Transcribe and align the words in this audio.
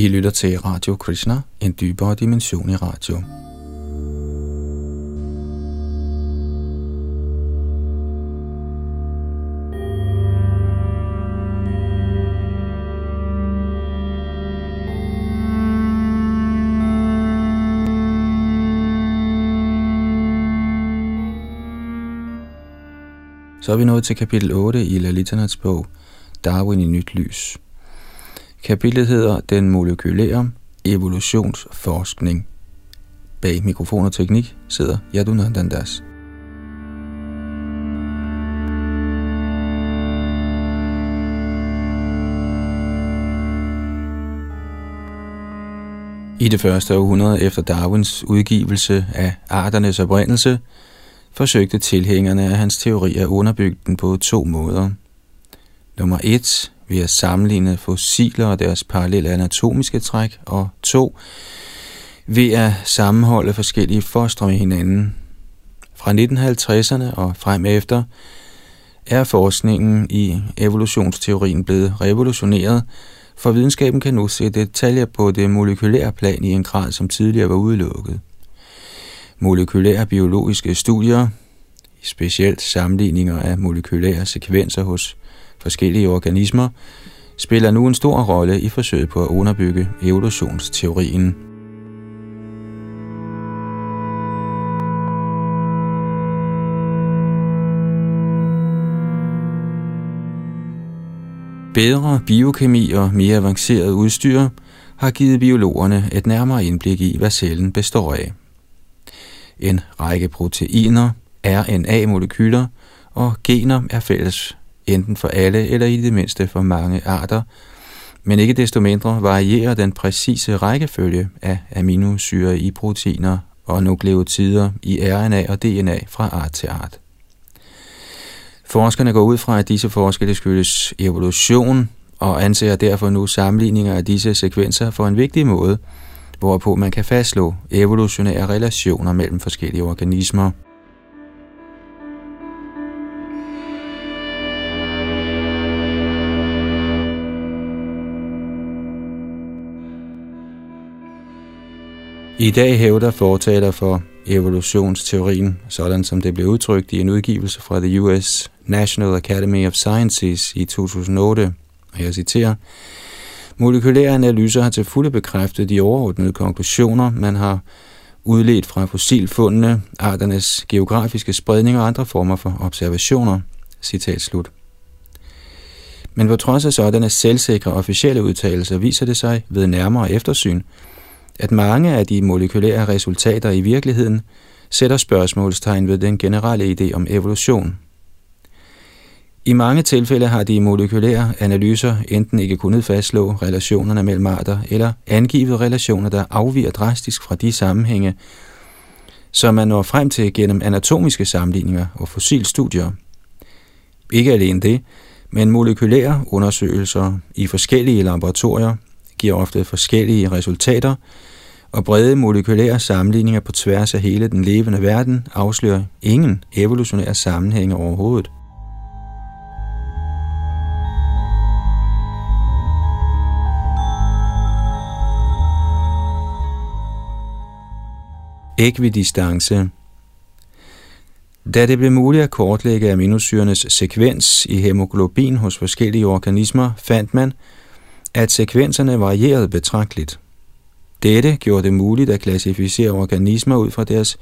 I 0.00 0.08
lytter 0.08 0.30
til 0.30 0.58
Radio 0.58 0.96
Krishna, 0.96 1.40
en 1.60 1.74
dybere 1.80 2.14
dimension 2.14 2.70
i 2.70 2.76
radio. 2.76 3.22
Så 23.62 23.72
er 23.72 23.76
vi 23.76 23.84
nået 23.84 24.04
til 24.04 24.16
kapitel 24.16 24.52
8 24.52 24.84
i 24.84 24.98
Lalitanats 24.98 25.56
bog, 25.56 25.86
Darwin 26.44 26.80
i 26.80 26.86
nyt 26.86 27.14
lys. 27.14 27.58
Kapitlet 28.64 29.06
hedder 29.06 29.40
Den 29.40 29.70
molekylære 29.70 30.50
evolutionsforskning. 30.84 32.46
Bag 33.40 33.64
mikrofon 33.64 34.04
og 34.04 34.12
teknik 34.12 34.56
sidder 34.68 34.98
Yadunandandas. 35.14 36.02
I 46.40 46.48
det 46.48 46.60
første 46.60 46.96
århundrede 46.96 47.42
efter 47.42 47.62
Darwins 47.62 48.24
udgivelse 48.24 49.06
af 49.14 49.34
Arternes 49.48 50.00
oprindelse, 50.00 50.58
forsøgte 51.32 51.78
tilhængerne 51.78 52.42
af 52.42 52.56
hans 52.56 52.78
teori 52.78 53.14
at 53.14 53.26
underbygge 53.26 53.76
den 53.86 53.96
på 53.96 54.16
to 54.16 54.44
måder. 54.44 54.90
Nummer 56.00 56.18
1 56.24 56.72
Vi 56.88 56.98
har 56.98 57.06
sammenlignet 57.06 57.78
fossiler 57.78 58.46
og 58.46 58.58
deres 58.58 58.84
parallelle 58.84 59.30
anatomiske 59.30 60.00
træk, 60.00 60.40
og 60.46 60.68
2. 60.82 61.18
ved 62.26 62.52
at 62.52 62.72
sammenholde 62.84 63.52
forskellige 63.52 64.02
fostre 64.02 64.46
med 64.46 64.54
hinanden. 64.54 65.14
Fra 65.94 66.12
1950'erne 66.12 67.14
og 67.16 67.36
frem 67.36 67.66
efter 67.66 68.02
er 69.06 69.24
forskningen 69.24 70.06
i 70.10 70.42
evolutionsteorien 70.56 71.64
blevet 71.64 72.00
revolutioneret, 72.00 72.84
for 73.36 73.52
videnskaben 73.52 74.00
kan 74.00 74.14
nu 74.14 74.28
se 74.28 74.50
detaljer 74.50 75.06
på 75.06 75.30
det 75.30 75.50
molekylære 75.50 76.12
plan 76.12 76.44
i 76.44 76.50
en 76.50 76.64
grad, 76.64 76.92
som 76.92 77.08
tidligere 77.08 77.48
var 77.48 77.54
udelukket. 77.54 78.20
Molekylære 79.38 80.06
biologiske 80.06 80.74
studier, 80.74 81.28
specielt 82.02 82.62
sammenligninger 82.62 83.38
af 83.38 83.58
molekylære 83.58 84.26
sekvenser 84.26 84.82
hos 84.82 85.16
forskellige 85.60 86.08
organismer, 86.08 86.68
spiller 87.36 87.70
nu 87.70 87.86
en 87.86 87.94
stor 87.94 88.22
rolle 88.22 88.60
i 88.60 88.68
forsøget 88.68 89.08
på 89.08 89.22
at 89.22 89.28
underbygge 89.28 89.88
evolutionsteorien. 90.02 91.36
Bedre 101.74 102.20
biokemi 102.26 102.92
og 102.92 103.10
mere 103.14 103.36
avanceret 103.36 103.90
udstyr 103.90 104.48
har 104.96 105.10
givet 105.10 105.40
biologerne 105.40 106.08
et 106.12 106.26
nærmere 106.26 106.64
indblik 106.64 107.00
i, 107.00 107.16
hvad 107.18 107.30
cellen 107.30 107.72
består 107.72 108.14
af. 108.14 108.32
En 109.58 109.80
række 110.00 110.28
proteiner, 110.28 111.10
RNA-molekyler 111.46 112.66
og 113.10 113.32
gener 113.44 113.82
er 113.90 114.00
fælles 114.00 114.56
enten 114.86 115.16
for 115.16 115.28
alle 115.28 115.68
eller 115.68 115.86
i 115.86 115.96
det 115.96 116.12
mindste 116.12 116.46
for 116.46 116.62
mange 116.62 117.02
arter, 117.06 117.42
men 118.24 118.38
ikke 118.38 118.52
desto 118.52 118.80
mindre 118.80 119.22
varierer 119.22 119.74
den 119.74 119.92
præcise 119.92 120.56
rækkefølge 120.56 121.28
af 121.42 121.58
aminosyre 121.76 122.58
i 122.58 122.70
proteiner 122.70 123.38
og 123.66 123.82
nukleotider 123.82 124.70
i 124.82 125.00
RNA 125.02 125.44
og 125.48 125.62
DNA 125.62 125.98
fra 126.08 126.28
art 126.32 126.52
til 126.52 126.66
art. 126.66 127.00
Forskerne 128.66 129.12
går 129.12 129.22
ud 129.22 129.38
fra, 129.38 129.58
at 129.58 129.68
disse 129.68 129.90
forskelle 129.90 130.34
skyldes 130.34 130.94
evolution 130.98 131.88
og 132.18 132.44
anser 132.44 132.76
derfor 132.76 133.10
nu 133.10 133.26
sammenligninger 133.26 133.94
af 133.94 134.04
disse 134.04 134.34
sekvenser 134.34 134.90
for 134.90 135.06
en 135.06 135.16
vigtig 135.16 135.46
måde, 135.46 135.78
hvorpå 136.38 136.74
man 136.74 136.90
kan 136.90 137.04
fastslå 137.04 137.54
evolutionære 137.70 138.46
relationer 138.46 139.12
mellem 139.12 139.40
forskellige 139.40 139.84
organismer. 139.84 140.50
I 152.38 152.50
dag 152.50 152.78
hævder 152.78 153.10
fortaler 153.10 153.70
for 153.70 154.02
evolutionsteorien, 154.26 155.58
sådan 155.68 156.04
som 156.04 156.20
det 156.20 156.34
blev 156.34 156.46
udtrykt 156.46 156.92
i 156.92 157.00
en 157.00 157.08
udgivelse 157.08 157.60
fra 157.62 157.80
The 157.80 158.00
US 158.00 158.50
National 158.66 159.14
Academy 159.14 159.66
of 159.66 159.72
Sciences 159.72 160.52
i 160.54 160.64
2008, 160.64 161.54
og 161.92 162.02
jeg 162.02 162.14
citerer, 162.14 162.54
Molekylære 163.56 164.14
analyser 164.14 164.62
har 164.62 164.70
til 164.70 164.84
fulde 164.84 165.10
bekræftet 165.10 165.68
de 165.68 165.80
overordnede 165.80 166.32
konklusioner, 166.32 167.10
man 167.10 167.36
har 167.36 167.58
udledt 168.24 168.66
fra 168.66 168.84
fossilfundene, 168.84 169.82
arternes 169.98 170.64
geografiske 170.68 171.32
spredning 171.32 171.78
og 171.78 171.86
andre 171.86 172.06
former 172.06 172.36
for 172.36 172.56
observationer. 172.60 173.40
Citat 173.82 174.20
slut. 174.20 174.50
Men 176.14 176.28
på 176.28 176.36
trods 176.36 176.64
af 176.64 176.72
sådanne 176.72 177.10
selvsikre 177.10 177.72
officielle 177.72 178.22
udtalelser 178.22 178.78
viser 178.78 179.06
det 179.06 179.16
sig 179.16 179.44
ved 179.48 179.66
nærmere 179.66 180.12
eftersyn, 180.12 180.62
at 181.40 181.50
mange 181.50 181.94
af 181.94 182.06
de 182.06 182.22
molekylære 182.22 182.88
resultater 182.88 183.50
i 183.50 183.60
virkeligheden 183.60 184.20
sætter 184.70 184.96
spørgsmålstegn 184.96 185.88
ved 185.88 185.98
den 185.98 186.18
generelle 186.18 186.76
idé 186.80 186.92
om 186.92 187.06
evolution. 187.10 187.78
I 189.44 189.52
mange 189.52 189.82
tilfælde 189.82 190.26
har 190.26 190.44
de 190.44 190.60
molekylære 190.60 191.32
analyser 191.38 191.96
enten 192.08 192.38
ikke 192.38 192.56
kunnet 192.56 192.84
fastslå 192.84 193.32
relationerne 193.32 194.02
mellem 194.02 194.26
arter, 194.26 194.58
eller 194.68 194.92
angivet 195.06 195.60
relationer, 195.60 196.08
der 196.08 196.24
afviger 196.30 196.70
drastisk 196.70 197.22
fra 197.22 197.34
de 197.34 197.52
sammenhænge, 197.52 198.14
som 199.32 199.54
man 199.54 199.68
når 199.68 199.82
frem 199.82 200.10
til 200.10 200.32
gennem 200.32 200.62
anatomiske 200.64 201.24
sammenligninger 201.24 201.86
og 201.94 202.08
fossilstudier. 202.08 202.90
Ikke 204.12 204.32
alene 204.32 204.60
det, 204.60 204.80
men 205.30 205.50
molekylære 205.50 206.24
undersøgelser 206.26 207.18
i 207.34 207.46
forskellige 207.46 208.02
laboratorier 208.02 208.74
giver 209.20 209.34
ofte 209.34 209.64
forskellige 209.64 210.30
resultater, 210.30 210.94
og 211.72 211.84
brede 211.84 212.16
molekylære 212.16 212.78
sammenligninger 212.78 213.40
på 213.40 213.52
tværs 213.52 213.94
af 213.94 214.00
hele 214.00 214.28
den 214.28 214.44
levende 214.44 214.82
verden 214.82 215.26
afslører 215.34 215.82
ingen 216.02 216.44
evolutionære 216.56 217.14
sammenhænge 217.14 217.76
overhovedet. 217.76 218.30
Ekvidistance 228.58 229.70
Da 231.54 231.66
det 231.66 231.78
blev 231.78 231.92
muligt 231.92 232.24
at 232.24 232.30
kortlægge 232.30 232.92
aminosyrenes 232.92 233.66
sekvens 233.68 234.46
i 234.46 234.60
hemoglobin 234.60 235.36
hos 235.36 235.58
forskellige 235.58 236.06
organismer, 236.06 236.70
fandt 236.78 237.14
man, 237.14 237.32
at 238.14 238.30
sekvenserne 238.30 239.00
varierede 239.00 239.48
betragteligt. 239.48 240.20
Dette 241.02 241.36
gjorde 241.36 241.62
det 241.62 241.72
muligt 241.72 242.10
at 242.10 242.20
klassificere 242.20 242.90
organismer 242.90 243.56
ud 243.56 243.70
fra 243.70 243.84
deres 243.84 244.18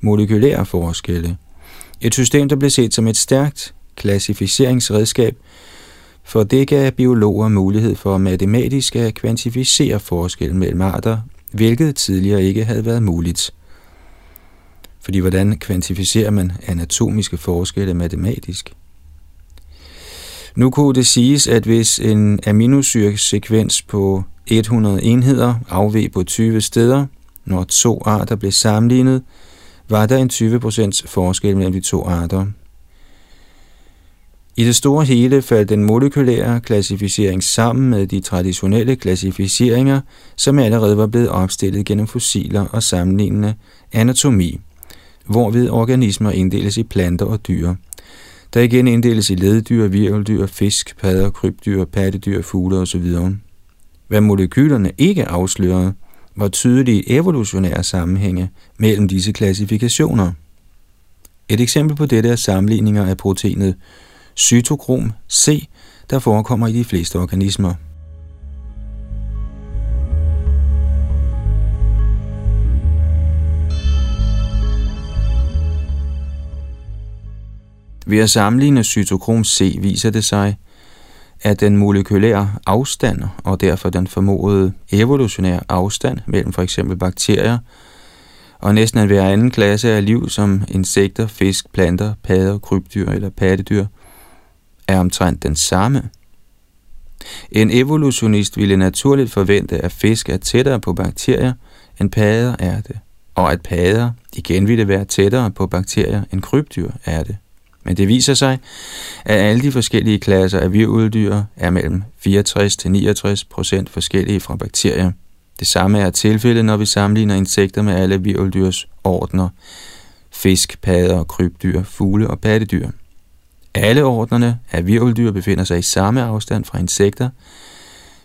molekylære 0.00 0.66
forskelle. 0.66 1.36
Et 2.00 2.14
system, 2.14 2.48
der 2.48 2.56
blev 2.56 2.70
set 2.70 2.94
som 2.94 3.06
et 3.06 3.16
stærkt 3.16 3.74
klassificeringsredskab, 3.96 5.36
for 6.22 6.42
det 6.42 6.68
gav 6.68 6.90
biologer 6.90 7.48
mulighed 7.48 7.94
for 7.96 8.18
matematisk 8.18 8.96
at 8.96 9.14
kvantificere 9.14 10.00
forskellen 10.00 10.58
mellem 10.58 10.80
arter, 10.80 11.18
hvilket 11.52 11.96
tidligere 11.96 12.42
ikke 12.44 12.64
havde 12.64 12.84
været 12.84 13.02
muligt. 13.02 13.54
Fordi 15.00 15.18
hvordan 15.18 15.58
kvantificerer 15.58 16.30
man 16.30 16.52
anatomiske 16.66 17.36
forskelle 17.36 17.94
matematisk? 17.94 18.72
Nu 20.56 20.70
kunne 20.70 20.94
det 20.94 21.06
siges, 21.06 21.46
at 21.46 21.64
hvis 21.64 21.98
en 21.98 22.40
aminosyresekvens 22.46 23.82
på 23.82 24.24
100 24.46 25.02
enheder 25.02 25.54
afveg 25.68 26.12
på 26.12 26.22
20 26.22 26.60
steder, 26.60 27.06
når 27.44 27.64
to 27.64 28.02
arter 28.04 28.36
blev 28.36 28.52
sammenlignet, 28.52 29.22
var 29.88 30.06
der 30.06 30.16
en 30.16 30.30
20% 30.32 31.06
forskel 31.06 31.56
mellem 31.56 31.72
de 31.72 31.80
to 31.80 32.04
arter. 32.04 32.46
I 34.56 34.64
det 34.64 34.76
store 34.76 35.04
hele 35.04 35.42
faldt 35.42 35.68
den 35.68 35.84
molekylære 35.84 36.60
klassificering 36.60 37.42
sammen 37.42 37.90
med 37.90 38.06
de 38.06 38.20
traditionelle 38.20 38.96
klassificeringer, 38.96 40.00
som 40.36 40.58
allerede 40.58 40.96
var 40.96 41.06
blevet 41.06 41.28
opstillet 41.28 41.86
gennem 41.86 42.06
fossiler 42.06 42.66
og 42.66 42.82
sammenlignende 42.82 43.54
anatomi, 43.92 44.60
hvorved 45.26 45.68
organismer 45.70 46.30
inddeles 46.30 46.76
i 46.76 46.82
planter 46.82 47.26
og 47.26 47.48
dyr. 47.48 47.74
Der 48.54 48.60
igen 48.60 48.88
inddeles 48.88 49.30
i 49.30 49.34
leddyr, 49.34 49.88
virveldyr, 49.88 50.46
fisk, 50.46 50.96
padder, 51.00 51.30
krybdyr, 51.30 51.84
pattedyr, 51.84 52.42
fugle 52.42 52.78
osv. 52.78 53.16
Hvad 54.08 54.20
molekylerne 54.20 54.92
ikke 54.98 55.24
afslørede, 55.24 55.94
var 56.36 56.48
tydelige 56.48 57.10
evolutionære 57.10 57.82
sammenhænge 57.82 58.50
mellem 58.78 59.08
disse 59.08 59.32
klassifikationer. 59.32 60.32
Et 61.48 61.60
eksempel 61.60 61.96
på 61.96 62.06
dette 62.06 62.28
er 62.28 62.36
sammenligninger 62.36 63.06
af 63.06 63.16
proteinet 63.16 63.74
cytokrom 64.36 65.12
C, 65.32 65.68
der 66.10 66.18
forekommer 66.18 66.66
i 66.66 66.72
de 66.72 66.84
fleste 66.84 67.18
organismer. 67.18 67.74
Ved 78.06 78.18
at 78.18 78.30
sammenligne 78.30 78.84
cytokrom 78.84 79.44
C 79.44 79.78
viser 79.80 80.10
det 80.10 80.24
sig, 80.24 80.56
at 81.40 81.60
den 81.60 81.76
molekylære 81.76 82.52
afstand 82.66 83.22
og 83.44 83.60
derfor 83.60 83.90
den 83.90 84.06
formodede 84.06 84.72
evolutionære 84.92 85.60
afstand 85.68 86.18
mellem 86.26 86.52
for 86.52 86.62
eksempel 86.62 86.96
bakterier 86.96 87.58
og 88.58 88.74
næsten 88.74 89.00
en 89.00 89.06
hver 89.06 89.28
anden 89.28 89.50
klasse 89.50 89.90
af 89.90 90.04
liv 90.04 90.28
som 90.28 90.62
insekter, 90.68 91.26
fisk, 91.26 91.72
planter, 91.72 92.14
padder, 92.22 92.58
krybdyr 92.58 93.10
eller 93.10 93.30
pattedyr 93.30 93.86
er 94.88 95.00
omtrent 95.00 95.42
den 95.42 95.56
samme. 95.56 96.02
En 97.50 97.70
evolutionist 97.70 98.56
ville 98.56 98.76
naturligt 98.76 99.32
forvente, 99.32 99.78
at 99.78 99.92
fisk 99.92 100.28
er 100.28 100.36
tættere 100.36 100.80
på 100.80 100.92
bakterier, 100.92 101.52
end 102.00 102.10
padder 102.10 102.56
er 102.58 102.80
det, 102.80 102.98
og 103.34 103.52
at 103.52 103.62
padder 103.62 104.10
igen 104.32 104.68
ville 104.68 104.88
være 104.88 105.04
tættere 105.04 105.50
på 105.50 105.66
bakterier, 105.66 106.22
end 106.32 106.42
krybdyr 106.42 106.90
er 107.04 107.22
det. 107.22 107.36
Men 107.84 107.96
det 107.96 108.08
viser 108.08 108.34
sig, 108.34 108.58
at 109.24 109.38
alle 109.38 109.62
de 109.62 109.72
forskellige 109.72 110.18
klasser 110.18 110.60
af 110.60 110.72
virveldyr 110.72 111.42
er 111.56 111.70
mellem 111.70 112.02
64 112.18 112.76
til 112.76 112.90
69 112.90 113.44
procent 113.44 113.90
forskellige 113.90 114.40
fra 114.40 114.56
bakterier. 114.56 115.12
Det 115.60 115.68
samme 115.68 115.98
er 115.98 116.10
tilfældet, 116.10 116.64
når 116.64 116.76
vi 116.76 116.86
sammenligner 116.86 117.34
insekter 117.34 117.82
med 117.82 117.94
alle 117.94 118.22
virveldyrs 118.22 118.88
ordner. 119.04 119.48
Fisk, 120.30 120.78
padder, 120.82 121.24
krybdyr, 121.24 121.82
fugle 121.82 122.28
og 122.28 122.40
pattedyr. 122.40 122.88
Alle 123.74 124.04
ordnerne 124.04 124.58
af 124.72 124.86
virveldyr 124.86 125.30
befinder 125.30 125.64
sig 125.64 125.78
i 125.78 125.82
samme 125.82 126.22
afstand 126.22 126.64
fra 126.64 126.78
insekter, 126.78 127.28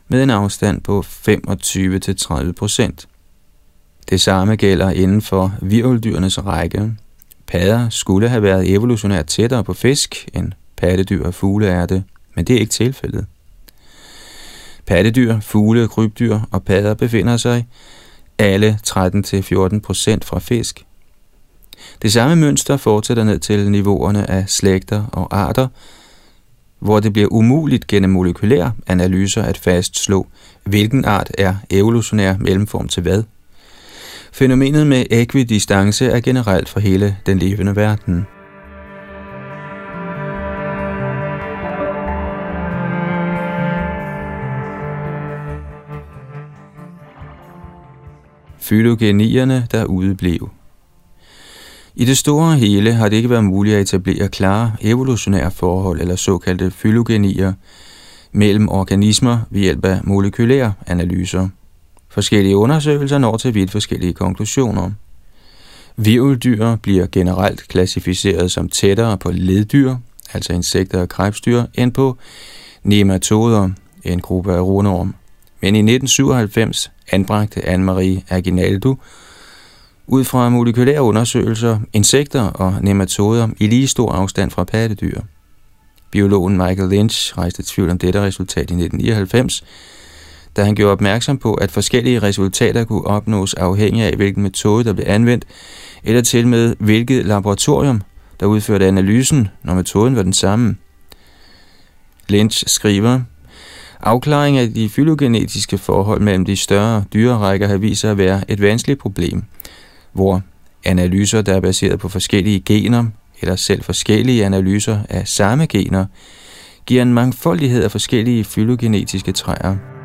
med 0.08 0.24
en 0.24 0.30
afstand 0.30 0.82
på 0.82 1.04
25-30 1.08 2.52
procent. 2.52 3.08
Det 4.10 4.22
samme 4.22 4.56
gælder 4.56 4.90
inden 4.90 5.22
for 5.22 5.54
virveldyrenes 5.62 6.46
række, 6.46 6.92
Padder 7.50 7.90
skulle 7.90 8.30
have 8.30 8.44
været 8.44 8.70
evolutionært 8.70 9.26
tættere 9.26 9.64
på 9.64 9.74
fisk, 9.74 10.30
end 10.34 10.52
pattedyr 10.78 11.26
og 11.26 11.34
fugle 11.34 11.68
er 11.68 11.86
det, 11.86 12.04
men 12.36 12.46
det 12.46 12.56
er 12.56 12.60
ikke 12.60 12.72
tilfældet. 12.72 13.26
Pattedyr, 14.86 15.40
fugle, 15.40 15.88
krybdyr 15.88 16.40
og 16.52 16.64
padder 16.64 16.94
befinder 16.94 17.38
sig 17.38 17.68
alle 18.38 18.80
13-14% 18.88 18.98
fra 20.24 20.40
fisk. 20.40 20.86
Det 22.02 22.14
samme 22.14 22.36
mønster 22.36 22.78
fortsætter 22.78 23.24
ned 23.24 23.40
til 23.40 23.72
niveauerne 23.72 24.30
af 24.30 24.50
slægter 24.50 25.06
og 25.06 25.38
arter, 25.38 25.68
hvor 26.80 27.00
det 27.00 27.14
bliver 27.14 27.28
umuligt 27.32 27.88
gennem 27.88 28.10
molekylære 28.10 28.72
analyser 28.88 29.44
at 29.44 29.58
fastslå, 29.58 30.28
hvilken 30.64 31.06
art 31.06 31.32
er 31.38 31.56
evolutionær 31.70 32.38
mellemform 32.38 32.88
til 32.88 33.04
hvad– 33.04 33.24
Fænomenet 34.40 34.88
med 34.88 35.06
ekvidistance 35.12 36.06
er 36.06 36.20
generelt 36.20 36.70
for 36.70 36.80
hele 36.80 37.18
den 37.26 37.40
levende 37.40 37.76
verden. 37.76 38.26
Fylogenierne, 48.60 49.68
der 49.72 49.86
udeblev. 49.86 50.50
I 51.96 52.06
det 52.06 52.18
store 52.18 52.58
hele 52.58 52.94
har 52.94 53.10
det 53.10 53.16
ikke 53.16 53.30
været 53.30 53.44
muligt 53.44 53.76
at 53.76 53.82
etablere 53.82 54.28
klare 54.28 54.72
evolutionære 54.82 55.52
forhold 55.52 56.02
eller 56.02 56.16
såkaldte 56.16 56.72
fylogenier 56.72 57.54
mellem 58.32 58.70
organismer 58.70 59.40
ved 59.50 59.62
hjælp 59.62 59.86
af 59.86 60.00
molekylære 60.04 60.74
analyser– 60.88 61.50
Forskellige 62.10 62.58
undersøgelser 62.58 63.18
når 63.18 63.38
til 63.38 63.54
vidt 63.54 63.72
forskellige 63.72 64.14
konklusioner. 64.14 64.92
Virveldyr 65.98 66.76
bliver 66.76 67.08
generelt 67.12 67.68
klassificeret 67.68 68.52
som 68.52 68.70
tættere 68.70 69.18
på 69.18 69.32
leddyr, 69.32 69.96
altså 70.34 70.54
insekter 70.54 71.02
og 71.02 71.10
krebsdyr, 71.10 71.64
end 71.74 71.92
på 71.92 72.18
nematoder, 72.84 73.70
en 74.04 74.20
gruppe 74.20 74.54
af 74.54 74.62
runorm. 74.62 75.16
Men 75.62 75.76
i 75.76 75.80
1997 75.80 76.92
anbragte 77.12 77.60
Anne-Marie 77.60 78.22
Aginaldo 78.30 78.96
ud 80.08 80.24
fra 80.24 80.50
molekylære 80.50 81.02
undersøgelser 81.02 81.80
insekter 81.94 82.42
og 82.42 82.76
nematoder 82.82 83.48
i 83.60 83.68
lige 83.68 83.88
stor 83.88 84.12
afstand 84.12 84.52
fra 84.52 84.64
pattedyr. 84.64 85.22
Biologen 86.12 86.58
Michael 86.58 86.90
Lynch 86.90 87.38
rejste 87.38 87.64
tvivl 87.66 87.90
om 87.90 87.98
dette 87.98 88.22
resultat 88.22 88.72
i 88.72 88.74
1999, 88.74 89.64
da 90.58 90.64
han 90.64 90.76
gjorde 90.76 90.92
opmærksom 90.92 91.38
på, 91.38 91.54
at 91.54 91.72
forskellige 91.72 92.20
resultater 92.20 92.84
kunne 92.84 93.08
opnås 93.08 93.54
afhængig 93.54 94.04
af, 94.04 94.14
hvilken 94.14 94.44
metode, 94.44 94.84
der 94.84 94.94
blev 94.94 95.06
anvendt, 95.08 95.46
eller 96.04 96.22
til 96.22 96.48
med 96.48 96.76
hvilket 96.80 97.26
laboratorium, 97.26 98.02
der 98.40 98.46
udførte 98.46 98.88
analysen, 98.88 99.48
når 99.64 99.74
metoden 99.74 100.16
var 100.16 100.24
den 100.24 100.34
samme. 100.34 100.76
Lynch 102.30 102.64
skriver, 102.68 103.20
Afklaring 104.02 104.58
af 104.58 104.74
de 104.74 104.90
fylogenetiske 104.90 105.78
forhold 105.78 106.22
mellem 106.22 106.46
de 106.46 106.56
større 106.56 107.04
dyrerækker 107.14 107.68
har 107.68 107.78
vist 107.78 108.02
sig 108.02 108.12
at 108.12 108.18
være 108.18 108.52
et 108.52 108.62
vanskeligt 108.62 109.00
problem, 109.00 109.44
hvor 110.14 110.42
analyser, 110.86 111.42
der 111.42 111.54
er 111.54 111.60
baseret 111.60 112.00
på 112.00 112.10
forskellige 112.10 112.60
gener, 112.60 113.06
eller 113.42 113.56
selv 113.56 113.84
forskellige 113.84 114.46
analyser 114.46 115.00
af 115.10 115.28
samme 115.28 115.66
gener, 115.66 116.06
giver 116.86 117.02
en 117.02 117.14
mangfoldighed 117.14 117.84
af 117.84 117.92
forskellige 117.92 118.44
fylogenetiske 118.44 119.32
træer. 119.32 119.99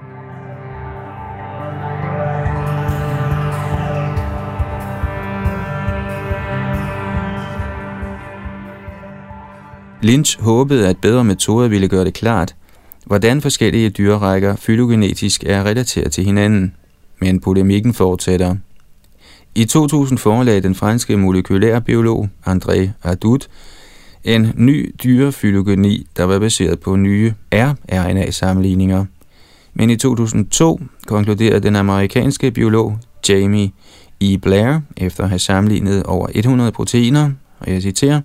Lynch 10.05 10.41
håbede, 10.41 10.89
at 10.89 10.99
bedre 10.99 11.25
metoder 11.25 11.69
ville 11.69 11.89
gøre 11.89 12.05
det 12.05 12.15
klart, 12.15 12.55
hvordan 13.07 13.41
forskellige 13.41 13.91
dyrerækker 13.91 14.57
fylogenetisk 14.57 15.45
er 15.47 15.65
relateret 15.65 16.13
til 16.13 16.25
hinanden. 16.25 16.75
Men 17.21 17.41
polemikken 17.41 17.95
fortsætter. 17.95 18.57
I 19.55 19.65
2000 19.65 20.19
forelagde 20.19 20.61
den 20.61 20.75
franske 20.75 21.17
molekylærbiolog 21.17 22.29
André 22.47 22.89
Adut 23.03 23.49
en 24.25 24.53
ny 24.57 24.95
dyrefylogeni, 25.05 26.07
der 26.17 26.25
var 26.25 26.39
baseret 26.39 26.81
på 26.81 26.97
nye 26.97 27.35
rRNA-sammenligninger. 27.53 29.05
Men 29.75 29.91
i 29.91 29.97
2002 29.97 30.81
konkluderede 31.07 31.61
den 31.61 31.77
amerikanske 31.77 32.51
biolog 32.51 32.99
Jamie 33.29 33.71
E. 34.21 34.39
Blair, 34.39 34.81
efter 34.97 35.23
at 35.23 35.29
have 35.29 35.39
sammenlignet 35.39 36.03
over 36.03 36.27
100 36.35 36.73
proteiner, 36.73 37.31
og 37.59 37.73
jeg 37.73 37.83
citerer, 37.83 38.21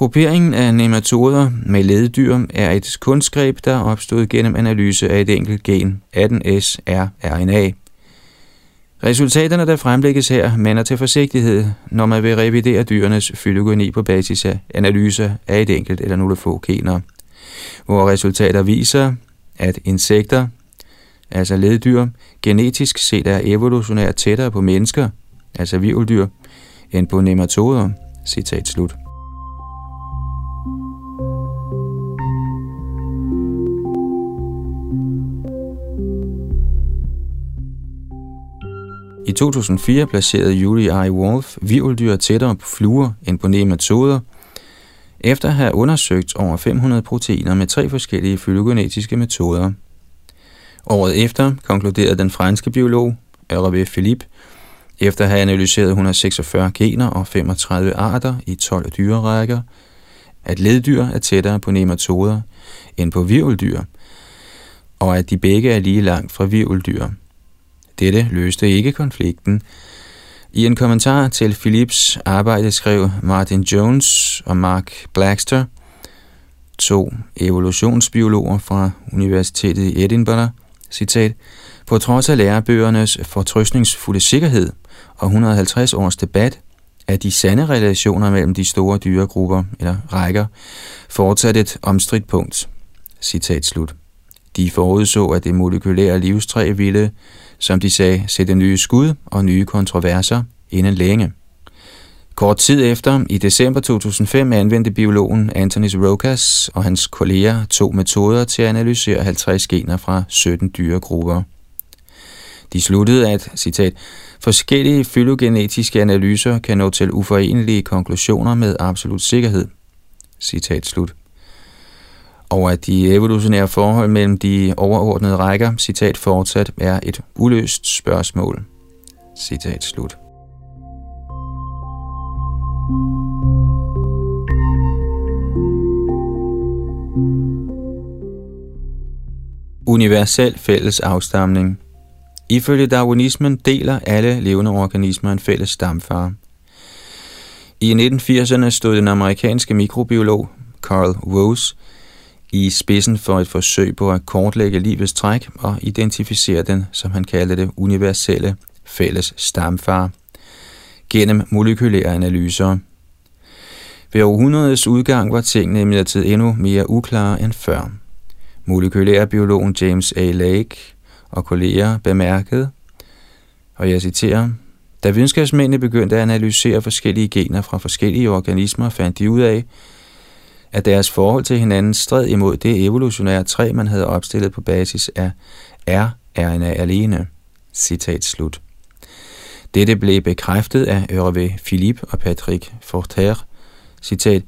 Grupperingen 0.00 0.54
af 0.54 0.74
nematoder 0.74 1.50
med 1.66 1.84
leddyr 1.84 2.38
er 2.54 2.70
et 2.70 2.96
kunstgreb, 3.00 3.58
der 3.64 3.74
er 3.74 3.80
opstået 3.80 4.28
gennem 4.28 4.56
analyse 4.56 5.08
af 5.08 5.20
et 5.20 5.30
enkelt 5.30 5.62
gen, 5.62 6.02
18S-rRNA. 6.16 7.72
Resultaterne, 9.04 9.66
der 9.66 9.76
fremlægges 9.76 10.28
her, 10.28 10.56
mander 10.56 10.82
til 10.82 10.96
forsigtighed, 10.96 11.64
når 11.90 12.06
man 12.06 12.22
vil 12.22 12.36
revidere 12.36 12.82
dyrenes 12.82 13.32
fylogeni 13.34 13.90
på 13.90 14.02
basis 14.02 14.44
af 14.44 14.58
analyse 14.74 15.36
af 15.48 15.62
et 15.62 15.70
enkelt 15.70 16.00
eller 16.00 16.16
nogle 16.16 16.36
få 16.36 16.60
gener, 16.66 17.00
hvor 17.86 18.10
resultater 18.10 18.62
viser, 18.62 19.12
at 19.58 19.78
insekter, 19.84 20.46
altså 21.30 21.56
leddyr, 21.56 22.06
genetisk 22.42 22.98
set 22.98 23.26
er 23.26 23.40
evolutionært 23.44 24.16
tættere 24.16 24.50
på 24.50 24.60
mennesker, 24.60 25.08
altså 25.54 25.78
virveldyr, 25.78 26.26
end 26.92 27.06
på 27.06 27.20
nematoder. 27.20 27.90
Citat 28.26 28.68
slut. 28.68 28.94
I 39.30 39.32
2004 39.32 40.06
placerede 40.06 40.52
Julie 40.52 41.06
I. 41.06 41.10
Wolf 41.10 41.56
virveldyr 41.62 42.16
tættere 42.16 42.56
på 42.56 42.66
fluer 42.66 43.12
end 43.22 43.38
på 43.38 43.48
nematoder, 43.48 44.20
efter 45.20 45.48
at 45.48 45.54
have 45.54 45.74
undersøgt 45.74 46.36
over 46.36 46.56
500 46.56 47.02
proteiner 47.02 47.54
med 47.54 47.66
tre 47.66 47.88
forskellige 47.88 48.38
fylogenetiske 48.38 49.16
metoder. 49.16 49.72
Året 50.86 51.24
efter 51.24 51.52
konkluderede 51.64 52.18
den 52.18 52.30
franske 52.30 52.70
biolog 52.70 53.16
Hervé 53.52 53.84
Philippe, 53.84 54.26
efter 54.98 55.24
at 55.24 55.30
have 55.30 55.42
analyseret 55.42 55.88
146 55.88 56.70
gener 56.74 57.06
og 57.06 57.26
35 57.26 57.94
arter 57.94 58.34
i 58.46 58.54
12 58.54 58.90
dyrerækker, 58.90 59.60
at 60.44 60.58
leddyr 60.58 61.04
er 61.04 61.18
tættere 61.18 61.60
på 61.60 61.70
nematoder 61.70 62.40
end 62.96 63.12
på 63.12 63.22
virveldyr, 63.22 63.80
og 64.98 65.18
at 65.18 65.30
de 65.30 65.38
begge 65.38 65.72
er 65.72 65.78
lige 65.78 66.00
langt 66.00 66.32
fra 66.32 66.44
virveldyr. 66.44 67.08
Dette 68.00 68.28
løste 68.30 68.70
ikke 68.70 68.92
konflikten. 68.92 69.62
I 70.52 70.66
en 70.66 70.76
kommentar 70.76 71.28
til 71.28 71.56
Philips 71.60 72.18
arbejde 72.24 72.70
skrev 72.70 73.10
Martin 73.22 73.62
Jones 73.62 74.42
og 74.46 74.56
Mark 74.56 74.92
Blackster, 75.14 75.64
to 76.78 77.12
evolutionsbiologer 77.36 78.58
fra 78.58 78.90
Universitetet 79.12 79.82
i 79.82 80.04
Edinburgh, 80.04 80.48
citat, 80.90 81.32
på 81.86 81.98
trods 81.98 82.28
af 82.28 82.36
lærebøgernes 82.36 83.18
fortrøstningsfulde 83.22 84.20
sikkerhed 84.20 84.72
og 85.16 85.26
150 85.26 85.94
års 85.94 86.16
debat, 86.16 86.60
er 87.08 87.16
de 87.16 87.30
sande 87.30 87.66
relationer 87.66 88.30
mellem 88.30 88.54
de 88.54 88.64
store 88.64 88.98
dyregrupper 88.98 89.64
eller 89.80 89.96
rækker 90.12 90.46
fortsat 91.08 91.56
et 91.56 91.76
omstridt 91.82 92.26
punkt. 92.26 92.68
Citat 93.20 93.66
slut. 93.66 93.94
De 94.56 94.70
forudså, 94.70 95.26
at 95.26 95.44
det 95.44 95.54
molekylære 95.54 96.18
livstræ 96.18 96.70
ville, 96.70 97.10
som 97.60 97.80
de 97.80 97.90
sagde, 97.90 98.24
sætte 98.26 98.54
nye 98.54 98.78
skud 98.78 99.14
og 99.26 99.44
nye 99.44 99.64
kontroverser 99.64 100.42
inden 100.70 100.94
længe. 100.94 101.32
Kort 102.34 102.56
tid 102.56 102.84
efter, 102.92 103.24
i 103.30 103.38
december 103.38 103.80
2005, 103.80 104.52
anvendte 104.52 104.90
biologen 104.90 105.50
Antonis 105.54 105.96
Rokas 105.96 106.70
og 106.74 106.84
hans 106.84 107.06
kolleger 107.06 107.64
to 107.70 107.90
metoder 107.90 108.44
til 108.44 108.62
at 108.62 108.68
analysere 108.68 109.22
50 109.22 109.66
gener 109.66 109.96
fra 109.96 110.22
17 110.28 110.70
dyregrupper. 110.78 111.42
De 112.72 112.80
sluttede, 112.80 113.30
at, 113.30 113.48
citat, 113.56 113.94
forskellige 114.40 115.04
fylogenetiske 115.04 116.02
analyser 116.02 116.58
kan 116.58 116.78
nå 116.78 116.90
til 116.90 117.10
uforenelige 117.12 117.82
konklusioner 117.82 118.54
med 118.54 118.76
absolut 118.78 119.22
sikkerhed. 119.22 119.68
Citat 120.40 120.86
slut. 120.86 121.14
Og 122.50 122.72
at 122.72 122.86
de 122.86 123.14
evolutionære 123.14 123.68
forhold 123.68 124.08
mellem 124.08 124.38
de 124.38 124.74
overordnede 124.76 125.36
rækker, 125.36 125.72
citat 125.78 126.16
fortsat, 126.16 126.72
er 126.78 127.00
et 127.02 127.20
uløst 127.36 127.96
spørgsmål. 127.96 128.64
Citat 129.38 129.84
slut. 129.84 130.16
Universel 139.86 140.58
fælles 140.58 141.00
afstamning 141.00 141.78
Ifølge 142.48 142.86
darwinismen 142.86 143.56
deler 143.56 143.98
alle 144.06 144.40
levende 144.40 144.70
organismer 144.70 145.32
en 145.32 145.38
fælles 145.38 145.70
stamfar. 145.70 146.32
I 147.80 147.92
1980'erne 147.92 148.70
stod 148.70 148.96
den 148.96 149.08
amerikanske 149.08 149.74
mikrobiolog 149.74 150.48
Carl 150.82 151.16
Woese 151.26 151.76
i 152.52 152.70
spidsen 152.70 153.18
for 153.18 153.40
et 153.40 153.48
forsøg 153.48 153.96
på 153.96 154.12
at 154.12 154.26
kortlægge 154.26 154.78
livets 154.78 155.12
træk 155.12 155.48
og 155.58 155.78
identificere 155.80 156.62
den, 156.62 156.86
som 156.92 157.10
han 157.10 157.24
kaldte 157.24 157.56
det, 157.56 157.70
universelle 157.76 158.56
fælles 158.84 159.34
stamfar 159.36 160.10
gennem 161.10 161.42
molekylære 161.50 162.14
analyser. 162.14 162.78
Ved 164.12 164.22
århundredets 164.22 164.86
udgang 164.86 165.32
var 165.32 165.40
tingene 165.40 165.80
imidlertid 165.80 166.24
endnu 166.26 166.56
mere 166.58 166.90
uklare 166.90 167.42
end 167.42 167.52
før. 167.52 167.90
Molekylærbiologen 168.64 169.76
James 169.80 170.12
A. 170.16 170.30
Lake 170.30 170.76
og 171.30 171.44
kolleger 171.44 171.98
bemærkede, 171.98 172.70
og 173.76 173.90
jeg 173.90 174.00
citerer, 174.00 174.48
da 175.02 175.10
videnskabsmændene 175.10 175.78
begyndte 175.78 176.16
at 176.16 176.22
analysere 176.22 176.82
forskellige 176.82 177.28
gener 177.28 177.60
fra 177.62 177.78
forskellige 177.78 178.30
organismer, 178.30 178.88
fandt 178.88 179.18
de 179.18 179.30
ud 179.30 179.40
af, 179.40 179.64
at 180.72 180.84
deres 180.84 181.10
forhold 181.10 181.44
til 181.44 181.58
hinanden 181.58 181.94
stred 181.94 182.26
imod 182.26 182.56
det 182.56 182.84
evolutionære 182.84 183.44
træ, 183.44 183.72
man 183.72 183.86
havde 183.86 184.06
opstillet 184.06 184.52
på 184.52 184.60
basis 184.60 185.10
af 185.16 185.30
R-RNA 185.88 186.72
alene. 186.72 187.26
Citat 187.74 188.24
slut. 188.24 188.60
Dette 189.74 189.96
blev 189.96 190.20
bekræftet 190.22 190.84
af 190.84 191.06
Hervé 191.10 191.62
Philippe 191.64 192.04
og 192.04 192.18
Patrick 192.18 192.72
Forter. 192.80 193.46
Citat. 194.02 194.42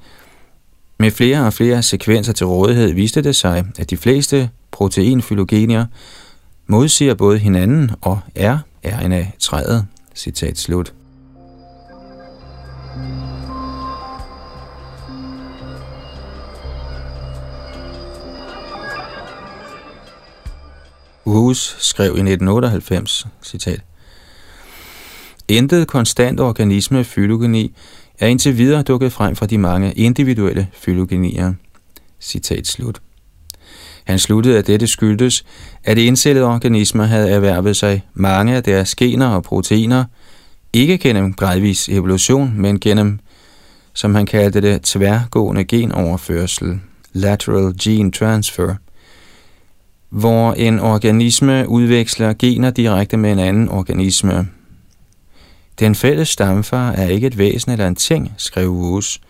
Med 0.99 1.11
flere 1.11 1.47
og 1.47 1.53
flere 1.53 1.83
sekvenser 1.83 2.33
til 2.33 2.47
rådighed 2.47 2.93
viste 2.93 3.23
det 3.23 3.37
sig, 3.37 3.65
at 3.79 3.91
de 3.91 3.97
fleste 3.97 4.51
proteinfylogenier 4.71 5.87
modsiger 6.67 7.15
både 7.15 7.39
hinanden 7.39 7.91
og 8.01 8.21
er 8.35 8.59
RNA-træet. 8.85 9.87
Citat 10.15 10.59
slut. 10.59 10.93
Hus 21.25 21.77
skrev 21.79 22.07
i 22.07 22.21
1998, 22.21 23.27
citat, 23.43 23.81
Intet 25.49 25.89
konstant 25.89 26.41
organisme 26.41 27.05
fylogeni 27.05 27.75
er 28.19 28.27
indtil 28.27 28.59
videre 28.59 28.83
dukket 28.83 29.13
frem 29.13 29.37
fra 29.37 29.47
de 29.47 29.59
mange 29.59 29.93
individuelle 29.93 30.69
fylogenier. 30.73 31.53
Citat 32.21 32.67
slut. 32.67 33.03
Han 34.05 34.19
sluttede, 34.19 34.59
at 34.59 34.67
dette 34.67 34.87
skyldtes, 34.87 35.45
at 35.85 35.99
indcellede 35.99 36.47
organismer 36.47 37.05
havde 37.05 37.31
erhvervet 37.31 37.77
sig 37.77 38.07
mange 38.15 38.57
af 38.57 38.63
deres 38.63 38.95
gener 38.95 39.27
og 39.27 39.43
proteiner, 39.43 40.05
ikke 40.73 40.99
gennem 40.99 41.35
gradvis 41.35 41.89
evolution, 41.89 42.55
men 42.57 42.81
gennem, 42.81 43.19
som 43.93 44.15
han 44.15 44.27
kaldte 44.27 44.61
det, 44.61 44.83
tværgående 44.83 45.65
genoverførsel, 45.65 46.81
lateral 47.13 47.75
gene 47.83 48.13
transfer, 48.13 48.75
hvor 50.13 50.53
en 50.53 50.81
organisme 50.81 51.69
udveksler 51.69 52.33
gener 52.39 52.71
direkte 52.71 53.17
med 53.17 53.33
en 53.33 53.39
anden 53.39 53.69
organisme. 53.69 54.49
Den 55.81 55.95
fælles 55.95 56.29
stamfar 56.29 56.91
er 56.91 57.09
ikke 57.09 57.27
et 57.27 57.39
væsen 57.39 57.73
eller 57.73 57.87
en 57.87 57.95
ting, 57.95 58.33
skrev 58.37 58.73
Hus, 58.73 59.21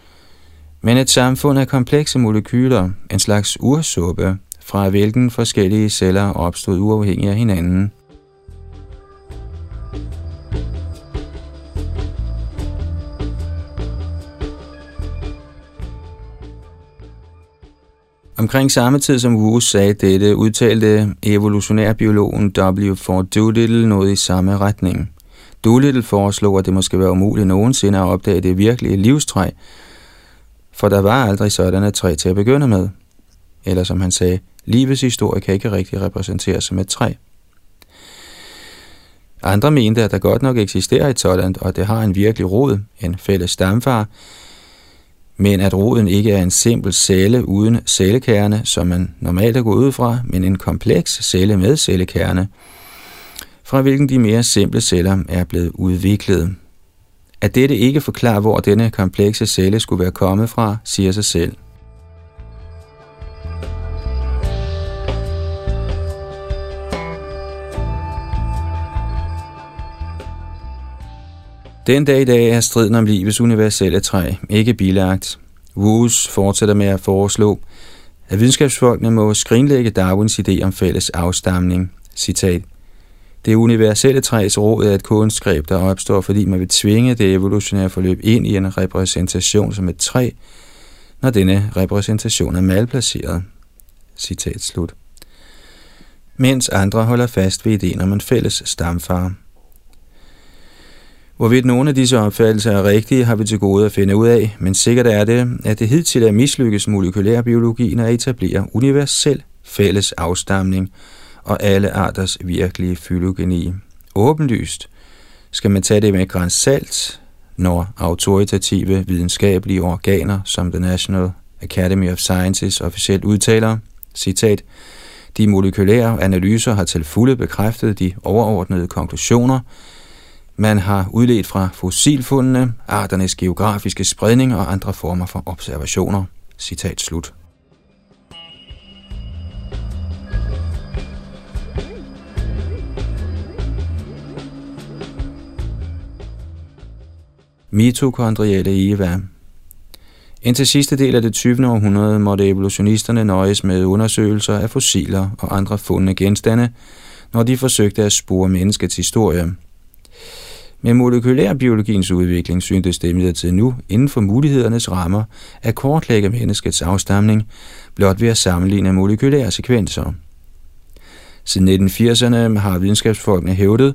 men 0.81 0.97
et 0.97 1.11
samfund 1.11 1.59
af 1.59 1.69
komplekse 1.69 2.19
molekyler, 2.19 2.91
en 3.11 3.19
slags 3.19 3.57
ursuppe, 3.61 4.37
fra 4.61 4.89
hvilken 4.89 5.31
forskellige 5.31 5.91
celler 5.91 6.33
opstod 6.33 6.79
uafhængigt 6.79 7.31
af 7.31 7.37
hinanden. 7.37 7.93
Omkring 18.43 18.71
samme 18.71 18.99
tid 18.99 19.19
som 19.19 19.37
Wu 19.37 19.61
sagde 19.61 19.93
dette, 19.93 20.37
udtalte 20.37 21.15
evolutionærbiologen 21.23 22.55
W. 22.59 22.95
Doolittle 23.35 23.89
noget 23.89 24.13
i 24.13 24.17
samme 24.17 24.59
retning. 24.59 25.11
Doolittle 25.65 26.03
foreslog, 26.03 26.59
at 26.59 26.67
det 26.67 26.75
måske 26.75 26.99
være 26.99 27.11
umuligt 27.11 27.47
nogensinde 27.47 27.99
at 27.99 28.05
opdage 28.05 28.41
det 28.41 28.59
virkelige 28.59 28.97
livstræ, 28.97 29.51
for 30.73 30.89
der 30.89 31.01
var 31.01 31.27
aldrig 31.27 31.53
sådan 31.53 31.83
et 31.83 31.95
træ 31.95 32.15
til 32.15 32.29
at 32.29 32.35
begynde 32.35 32.69
med. 32.69 32.89
Eller 33.65 33.85
som 33.85 34.01
han 34.01 34.11
sagde, 34.11 34.39
livets 34.65 35.01
historie 35.01 35.41
kan 35.41 35.55
ikke 35.55 35.73
rigtig 35.73 36.01
repræsenteres 36.01 36.65
som 36.65 36.79
et 36.79 36.89
træ. 36.89 37.13
Andre 39.43 39.71
mente, 39.71 40.03
at 40.03 40.11
der 40.11 40.19
godt 40.19 40.43
nok 40.43 40.59
eksisterer 40.59 41.09
et 41.09 41.21
sådan, 41.21 41.55
og 41.61 41.77
det 41.77 41.87
har 41.87 42.03
en 42.03 42.15
virkelig 42.15 42.51
rod, 42.51 42.79
en 43.01 43.19
fælles 43.19 43.51
stamfar, 43.51 44.09
men 45.43 45.61
at 45.61 45.75
roden 45.75 46.09
ikke 46.09 46.33
er 46.33 46.43
en 46.43 46.51
simpel 46.51 46.93
celle 46.93 47.49
uden 47.49 47.81
cellekerne, 47.87 48.61
som 48.65 48.87
man 48.87 49.15
normalt 49.21 49.57
er 49.57 49.63
gået 49.63 49.85
ud 49.85 49.93
fra, 49.93 50.19
men 50.25 50.45
en 50.45 50.59
kompleks 50.59 51.19
celle 51.23 51.57
med 51.57 51.77
cellekerne, 51.77 52.49
fra 53.65 53.81
hvilken 53.81 54.09
de 54.09 54.19
mere 54.19 54.43
simple 54.43 54.81
celler 54.81 55.19
er 55.29 55.45
blevet 55.45 55.71
udviklet. 55.75 56.55
At 57.41 57.55
dette 57.55 57.77
ikke 57.77 58.01
forklarer, 58.01 58.41
hvor 58.41 58.59
denne 58.59 58.91
komplekse 58.91 59.47
celle 59.47 59.81
skulle 59.81 60.03
være 60.03 60.13
kommet 60.13 60.51
fra, 60.51 60.77
siger 60.85 61.13
sig 61.13 61.25
selv. 61.25 61.53
Den 71.87 72.05
dag 72.05 72.21
i 72.21 72.25
dag 72.25 72.49
er 72.49 72.61
striden 72.61 72.95
om 72.95 73.05
livets 73.05 73.41
universelle 73.41 74.01
træ 74.01 74.33
ikke 74.51 74.75
bilagt. 74.75 75.39
Woos 75.77 76.29
fortsætter 76.29 76.75
med 76.75 76.87
at 76.87 77.01
foreslå, 77.01 77.61
at 78.29 78.41
videnskabsfolkene 78.41 79.11
må 79.11 79.35
skrinlægge 79.35 79.91
Darwins 79.91 80.41
idé 80.49 80.63
om 80.63 80.73
fælles 80.73 81.11
afstamning. 81.11 81.93
Citat. 82.17 82.63
Det 83.45 83.55
universelle 83.55 84.21
træs 84.21 84.59
råd 84.59 84.87
er 84.87 84.95
et 84.95 85.03
kunstgreb, 85.03 85.69
der 85.69 85.77
opstår, 85.77 86.21
fordi 86.21 86.45
man 86.45 86.61
vil 86.61 86.69
tvinge 86.69 87.15
det 87.15 87.35
evolutionære 87.35 87.91
forløb 87.91 88.21
ind 88.23 88.47
i 88.47 88.57
en 88.57 88.79
repræsentation 88.79 89.73
som 89.73 89.89
et 89.89 89.97
træ, 89.97 90.31
når 91.21 91.31
denne 91.31 91.73
repræsentation 91.77 92.57
er 92.57 92.61
malplaceret. 92.61 93.43
Citat 94.17 94.61
slut. 94.61 94.95
Mens 96.37 96.69
andre 96.69 97.05
holder 97.05 97.27
fast 97.27 97.67
ved 97.67 97.73
ideen 97.73 98.01
om 98.01 98.13
en 98.13 98.21
fælles 98.21 98.63
stamfar. 98.67 99.35
Hvorvidt 101.43 101.65
nogle 101.65 101.89
af 101.89 101.95
disse 101.95 102.19
opfattelser 102.19 102.73
er 102.73 102.85
rigtige, 102.85 103.25
har 103.25 103.37
vi 103.37 103.45
til 103.45 103.59
gode 103.59 103.87
at 103.87 103.93
finde 103.93 104.17
ud 104.17 104.29
af, 104.29 104.57
men 104.59 104.75
sikkert 104.75 105.07
er 105.07 105.25
det, 105.25 105.59
at 105.65 105.79
det 105.79 105.89
hidtil 105.89 106.23
er 106.23 106.33
mislykkes 106.33 106.89
molekylærbiologien 106.89 107.99
at 107.99 108.15
etablere 108.15 108.67
universel 108.73 109.43
fælles 109.65 110.13
afstamning 110.13 110.91
og 111.45 111.63
alle 111.63 111.93
arters 111.93 112.39
virkelige 112.45 112.97
fylogeni. 112.97 113.73
Åbenlyst 114.15 114.89
skal 115.51 115.71
man 115.71 115.83
tage 115.83 116.01
det 116.01 116.13
med 116.13 116.29
græns 116.29 116.53
salt, 116.53 117.21
når 117.57 117.93
autoritative 117.97 119.05
videnskabelige 119.07 119.83
organer, 119.83 120.41
som 120.45 120.73
The 120.73 120.81
National 120.81 121.31
Academy 121.63 122.13
of 122.13 122.19
Sciences 122.19 122.81
officielt 122.81 123.25
udtaler, 123.25 123.79
citat, 124.15 124.63
de 125.37 125.47
molekylære 125.47 126.23
analyser 126.23 126.75
har 126.75 126.85
til 126.85 127.05
fulde 127.05 127.37
bekræftet 127.37 127.99
de 127.99 128.13
overordnede 128.25 128.89
konklusioner, 128.89 129.61
man 130.57 130.79
har 130.79 131.09
udledt 131.13 131.47
fra 131.47 131.69
fossilfundene, 131.73 132.75
arternes 132.89 133.35
geografiske 133.35 134.05
spredning 134.05 134.55
og 134.55 134.73
andre 134.73 134.93
former 134.93 135.27
for 135.27 135.43
observationer. 135.47 136.25
Citat 136.59 137.01
slut. 137.01 137.35
Mitokondrielle 147.71 148.91
Eva 148.91 149.21
Indtil 150.43 150.67
sidste 150.67 150.97
del 150.97 151.15
af 151.15 151.23
det 151.23 151.33
20. 151.33 151.67
århundrede 151.67 152.19
måtte 152.19 152.49
evolutionisterne 152.49 153.25
nøjes 153.25 153.65
med 153.65 153.85
undersøgelser 153.85 154.59
af 154.59 154.71
fossiler 154.71 155.31
og 155.39 155.57
andre 155.57 155.79
fundne 155.79 156.15
genstande, 156.15 156.69
når 157.33 157.43
de 157.43 157.57
forsøgte 157.57 158.03
at 158.03 158.13
spore 158.13 158.49
menneskets 158.49 158.97
historie. 158.97 159.55
Med 160.85 160.95
molekylærbiologiens 160.95 162.11
udvikling 162.11 162.63
syntes 162.63 162.99
det 162.99 163.09
imidlertid 163.09 163.53
nu 163.53 163.75
inden 163.89 164.09
for 164.09 164.21
mulighedernes 164.21 164.91
rammer 164.91 165.25
at 165.63 165.75
kortlægge 165.75 166.29
menneskets 166.29 166.83
afstamning 166.83 167.49
blot 167.95 168.21
ved 168.21 168.29
at 168.29 168.37
sammenligne 168.37 168.93
molekylære 168.93 169.51
sekvenser. 169.51 170.13
Siden 171.45 171.87
1980'erne 171.87 172.59
har 172.59 172.79
videnskabsfolkene 172.79 173.55
hævdet, 173.55 173.95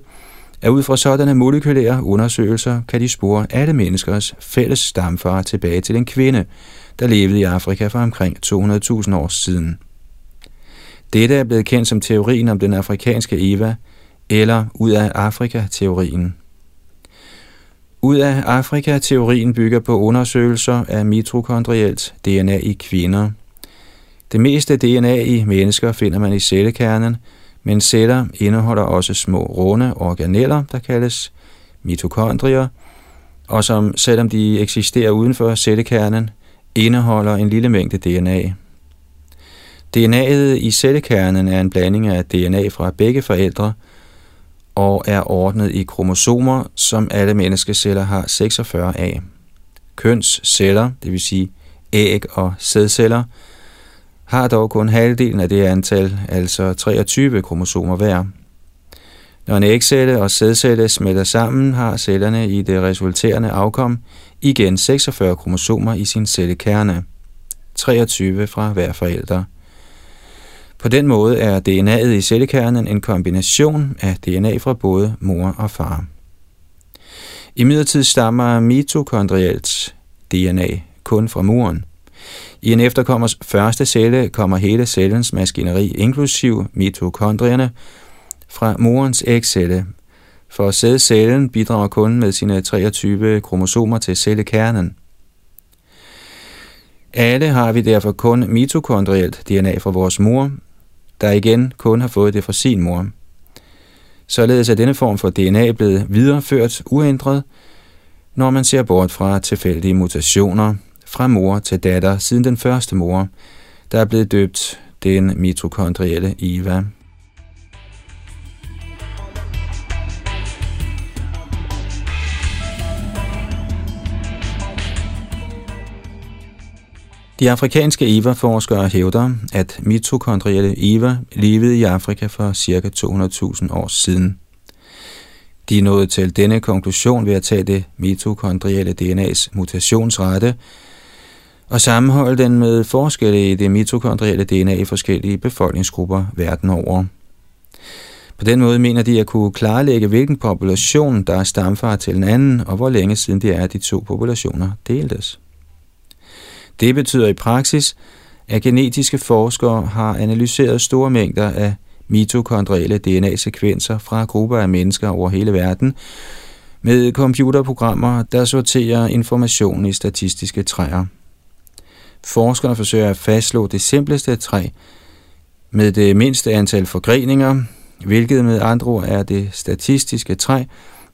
at 0.61 0.69
ud 0.69 0.83
fra 0.83 0.97
sådanne 0.97 1.35
molekylære 1.35 2.03
undersøgelser 2.03 2.81
kan 2.87 3.01
de 3.01 3.09
spore 3.09 3.45
alle 3.49 3.73
menneskers 3.73 4.35
fælles 4.39 4.79
stamfar 4.79 5.41
tilbage 5.41 5.81
til 5.81 5.95
en 5.95 6.05
kvinde, 6.05 6.45
der 6.99 7.07
levede 7.07 7.39
i 7.39 7.43
Afrika 7.43 7.87
for 7.87 7.99
omkring 7.99 8.37
200.000 8.45 9.15
år 9.15 9.27
siden. 9.27 9.77
Dette 11.13 11.35
er 11.35 11.43
blevet 11.43 11.65
kendt 11.65 11.87
som 11.87 12.01
teorien 12.01 12.47
om 12.47 12.59
den 12.59 12.73
afrikanske 12.73 13.53
Eva, 13.53 13.75
eller 14.29 14.65
ud 14.73 14.91
af 14.91 15.11
Afrika-teorien. 15.15 16.35
Ud 18.07 18.17
af 18.17 18.43
Afrika-teorien 18.45 19.53
bygger 19.53 19.79
på 19.79 19.99
undersøgelser 19.99 20.83
af 20.87 21.05
mitokondrielt 21.05 22.13
DNA 22.25 22.57
i 22.57 22.73
kvinder. 22.73 23.29
Det 24.31 24.39
meste 24.39 24.77
DNA 24.77 25.15
i 25.15 25.43
mennesker 25.43 25.91
finder 25.91 26.19
man 26.19 26.33
i 26.33 26.39
cellekernen, 26.39 27.17
men 27.63 27.81
celler 27.81 28.25
indeholder 28.39 28.83
også 28.83 29.13
små 29.13 29.43
runde 29.43 29.93
organeller, 29.93 30.63
der 30.71 30.79
kaldes 30.79 31.33
mitokondrier, 31.83 32.67
og 33.47 33.63
som 33.63 33.97
selvom 33.97 34.29
de 34.29 34.59
eksisterer 34.59 35.11
uden 35.11 35.33
for 35.33 35.55
cellekernen, 35.55 36.29
indeholder 36.75 37.35
en 37.35 37.49
lille 37.49 37.69
mængde 37.69 37.97
DNA. 37.97 38.53
DNA'et 39.97 40.57
i 40.59 40.71
cellekernen 40.71 41.47
er 41.47 41.61
en 41.61 41.69
blanding 41.69 42.07
af 42.07 42.25
DNA 42.25 42.67
fra 42.67 42.91
begge 42.91 43.21
forældre– 43.21 43.73
og 44.77 45.03
er 45.07 45.31
ordnet 45.31 45.71
i 45.71 45.83
kromosomer, 45.83 46.63
som 46.75 47.07
alle 47.11 47.33
menneskeceller 47.33 48.03
har 48.03 48.25
46 48.27 48.97
af. 48.97 49.21
Kønsceller, 49.95 50.91
det 51.03 51.11
vil 51.11 51.19
sige 51.19 51.51
æg 51.93 52.37
og 52.37 52.53
sædceller, 52.57 53.23
har 54.25 54.47
dog 54.47 54.69
kun 54.69 54.89
halvdelen 54.89 55.39
af 55.39 55.49
det 55.49 55.63
antal, 55.63 56.19
altså 56.29 56.73
23 56.73 57.41
kromosomer 57.41 57.95
hver. 57.95 58.23
Når 59.47 59.57
en 59.57 59.63
ægcelle 59.63 60.21
og 60.21 60.31
sædcelle 60.31 60.89
smelter 60.89 61.23
sammen, 61.23 61.73
har 61.73 61.97
cellerne 61.97 62.47
i 62.47 62.61
det 62.61 62.81
resulterende 62.81 63.49
afkom 63.49 63.97
igen 64.41 64.77
46 64.77 65.35
kromosomer 65.35 65.93
i 65.93 66.05
sin 66.05 66.25
cellekerne, 66.25 67.03
23 67.75 68.47
fra 68.47 68.69
hver 68.69 68.93
forælder. 68.93 69.43
På 70.79 70.87
den 70.87 71.07
måde 71.07 71.39
er 71.39 71.59
DNA'et 71.59 72.07
i 72.07 72.21
cellekernen 72.21 72.87
en 72.87 73.01
kombination 73.01 73.95
af 74.01 74.15
DNA 74.15 74.57
fra 74.57 74.73
både 74.73 75.15
mor 75.19 75.55
og 75.57 75.71
far. 75.71 76.05
I 77.55 77.63
midlertid 77.63 78.03
stammer 78.03 78.59
mitokondrielt 78.59 79.95
DNA 80.31 80.67
kun 81.03 81.29
fra 81.29 81.41
moren. 81.41 81.85
I 82.61 82.71
en 82.71 82.79
efterkommers 82.79 83.37
første 83.41 83.85
celle 83.85 84.29
kommer 84.29 84.57
hele 84.57 84.85
cellens 84.85 85.33
maskineri, 85.33 85.87
inklusiv 85.87 86.65
mitokondrierne, 86.73 87.71
fra 88.47 88.75
morens 88.79 89.23
ægcelle. 89.27 89.85
For 90.49 90.71
sædcellen 90.71 91.49
bidrager 91.49 91.87
kun 91.87 92.19
med 92.19 92.31
sine 92.31 92.61
23 92.61 93.41
kromosomer 93.41 93.97
til 93.97 94.15
cellekernen. 94.17 94.95
Alle 97.13 97.47
har 97.47 97.71
vi 97.71 97.81
derfor 97.81 98.11
kun 98.11 98.47
mitokondrielt 98.47 99.43
DNA 99.49 99.77
fra 99.77 99.91
vores 99.91 100.19
mor, 100.19 100.51
der 101.21 101.31
igen 101.31 101.73
kun 101.77 102.01
har 102.01 102.07
fået 102.07 102.33
det 102.33 102.43
fra 102.43 102.53
sin 102.53 102.81
mor. 102.81 103.07
Således 104.27 104.69
er 104.69 104.75
denne 104.75 104.93
form 104.93 105.17
for 105.17 105.29
DNA 105.29 105.71
blevet 105.71 106.05
videreført 106.09 106.81
uændret, 106.85 107.43
når 108.35 108.49
man 108.49 108.63
ser 108.63 108.83
bort 108.83 109.11
fra 109.11 109.39
tilfældige 109.39 109.93
mutationer 109.93 110.75
fra 111.05 111.27
mor 111.27 111.59
til 111.59 111.79
datter 111.79 112.17
siden 112.17 112.43
den 112.43 112.57
første 112.57 112.95
mor, 112.95 113.27
der 113.91 113.99
er 113.99 114.05
blevet 114.05 114.31
døbt 114.31 114.79
den 115.03 115.41
mitokondrielle 115.41 116.35
Eva. 116.39 116.83
De 127.39 127.51
afrikanske 127.51 128.17
EVA-forskere 128.17 128.87
hævder, 128.87 129.31
at 129.53 129.79
mitokondrielle 129.83 130.75
EVA 130.77 131.17
levede 131.31 131.77
i 131.77 131.83
Afrika 131.83 132.25
for 132.25 132.53
ca. 132.53 132.89
200.000 133.69 133.73
år 133.73 133.87
siden. 133.87 134.39
De 135.69 135.81
nåede 135.81 136.07
til 136.07 136.35
denne 136.35 136.59
konklusion 136.59 137.25
ved 137.25 137.33
at 137.33 137.43
tage 137.43 137.63
det 137.63 137.83
mitokondrielle 137.97 138.95
DNA's 139.01 139.47
mutationsrate 139.53 140.55
og 141.69 141.81
sammenholde 141.81 142.43
den 142.43 142.59
med 142.59 142.83
forskelle 142.83 143.51
i 143.51 143.55
det 143.55 143.71
mitokondrielle 143.71 144.43
DNA 144.43 144.73
i 144.73 144.85
forskellige 144.85 145.37
befolkningsgrupper 145.37 146.25
verden 146.35 146.69
over. 146.69 147.05
På 148.37 148.45
den 148.45 148.59
måde 148.59 148.79
mener 148.79 149.01
de 149.01 149.19
at 149.19 149.27
kunne 149.27 149.51
klarlægge, 149.51 150.07
hvilken 150.07 150.37
population 150.37 151.23
der 151.23 151.39
er 151.39 151.43
stamfar 151.43 151.95
til 151.95 152.15
en 152.15 152.23
anden, 152.23 152.67
og 152.67 152.75
hvor 152.75 152.89
længe 152.89 153.15
siden 153.15 153.41
det 153.41 153.55
er, 153.55 153.63
at 153.63 153.73
de 153.73 153.77
to 153.77 154.03
populationer 154.07 154.71
deltes. 154.87 155.39
Det 156.79 156.95
betyder 156.95 157.27
i 157.27 157.33
praksis, 157.33 157.95
at 158.47 158.61
genetiske 158.61 159.17
forskere 159.17 159.85
har 159.85 160.15
analyseret 160.15 160.81
store 160.81 161.09
mængder 161.09 161.51
af 161.51 161.75
mitokondrielle 162.07 162.97
DNA-sekvenser 162.97 163.97
fra 163.97 164.25
grupper 164.25 164.57
af 164.57 164.69
mennesker 164.69 165.09
over 165.09 165.29
hele 165.29 165.53
verden 165.53 165.95
med 166.81 167.11
computerprogrammer, 167.11 168.23
der 168.23 168.45
sorterer 168.45 169.07
information 169.07 169.85
i 169.85 169.93
statistiske 169.93 170.63
træer. 170.63 171.05
Forskerne 172.25 172.75
forsøger 172.75 173.09
at 173.09 173.17
fastslå 173.17 173.67
det 173.67 173.81
simpleste 173.81 174.35
træ 174.35 174.67
med 175.71 175.91
det 175.91 176.15
mindste 176.15 176.53
antal 176.53 176.85
forgreninger, 176.85 177.61
hvilket 178.05 178.45
med 178.45 178.61
andre 178.61 178.87
ord 178.87 179.03
er 179.07 179.23
det 179.23 179.49
statistiske 179.51 180.35
træ, 180.35 180.63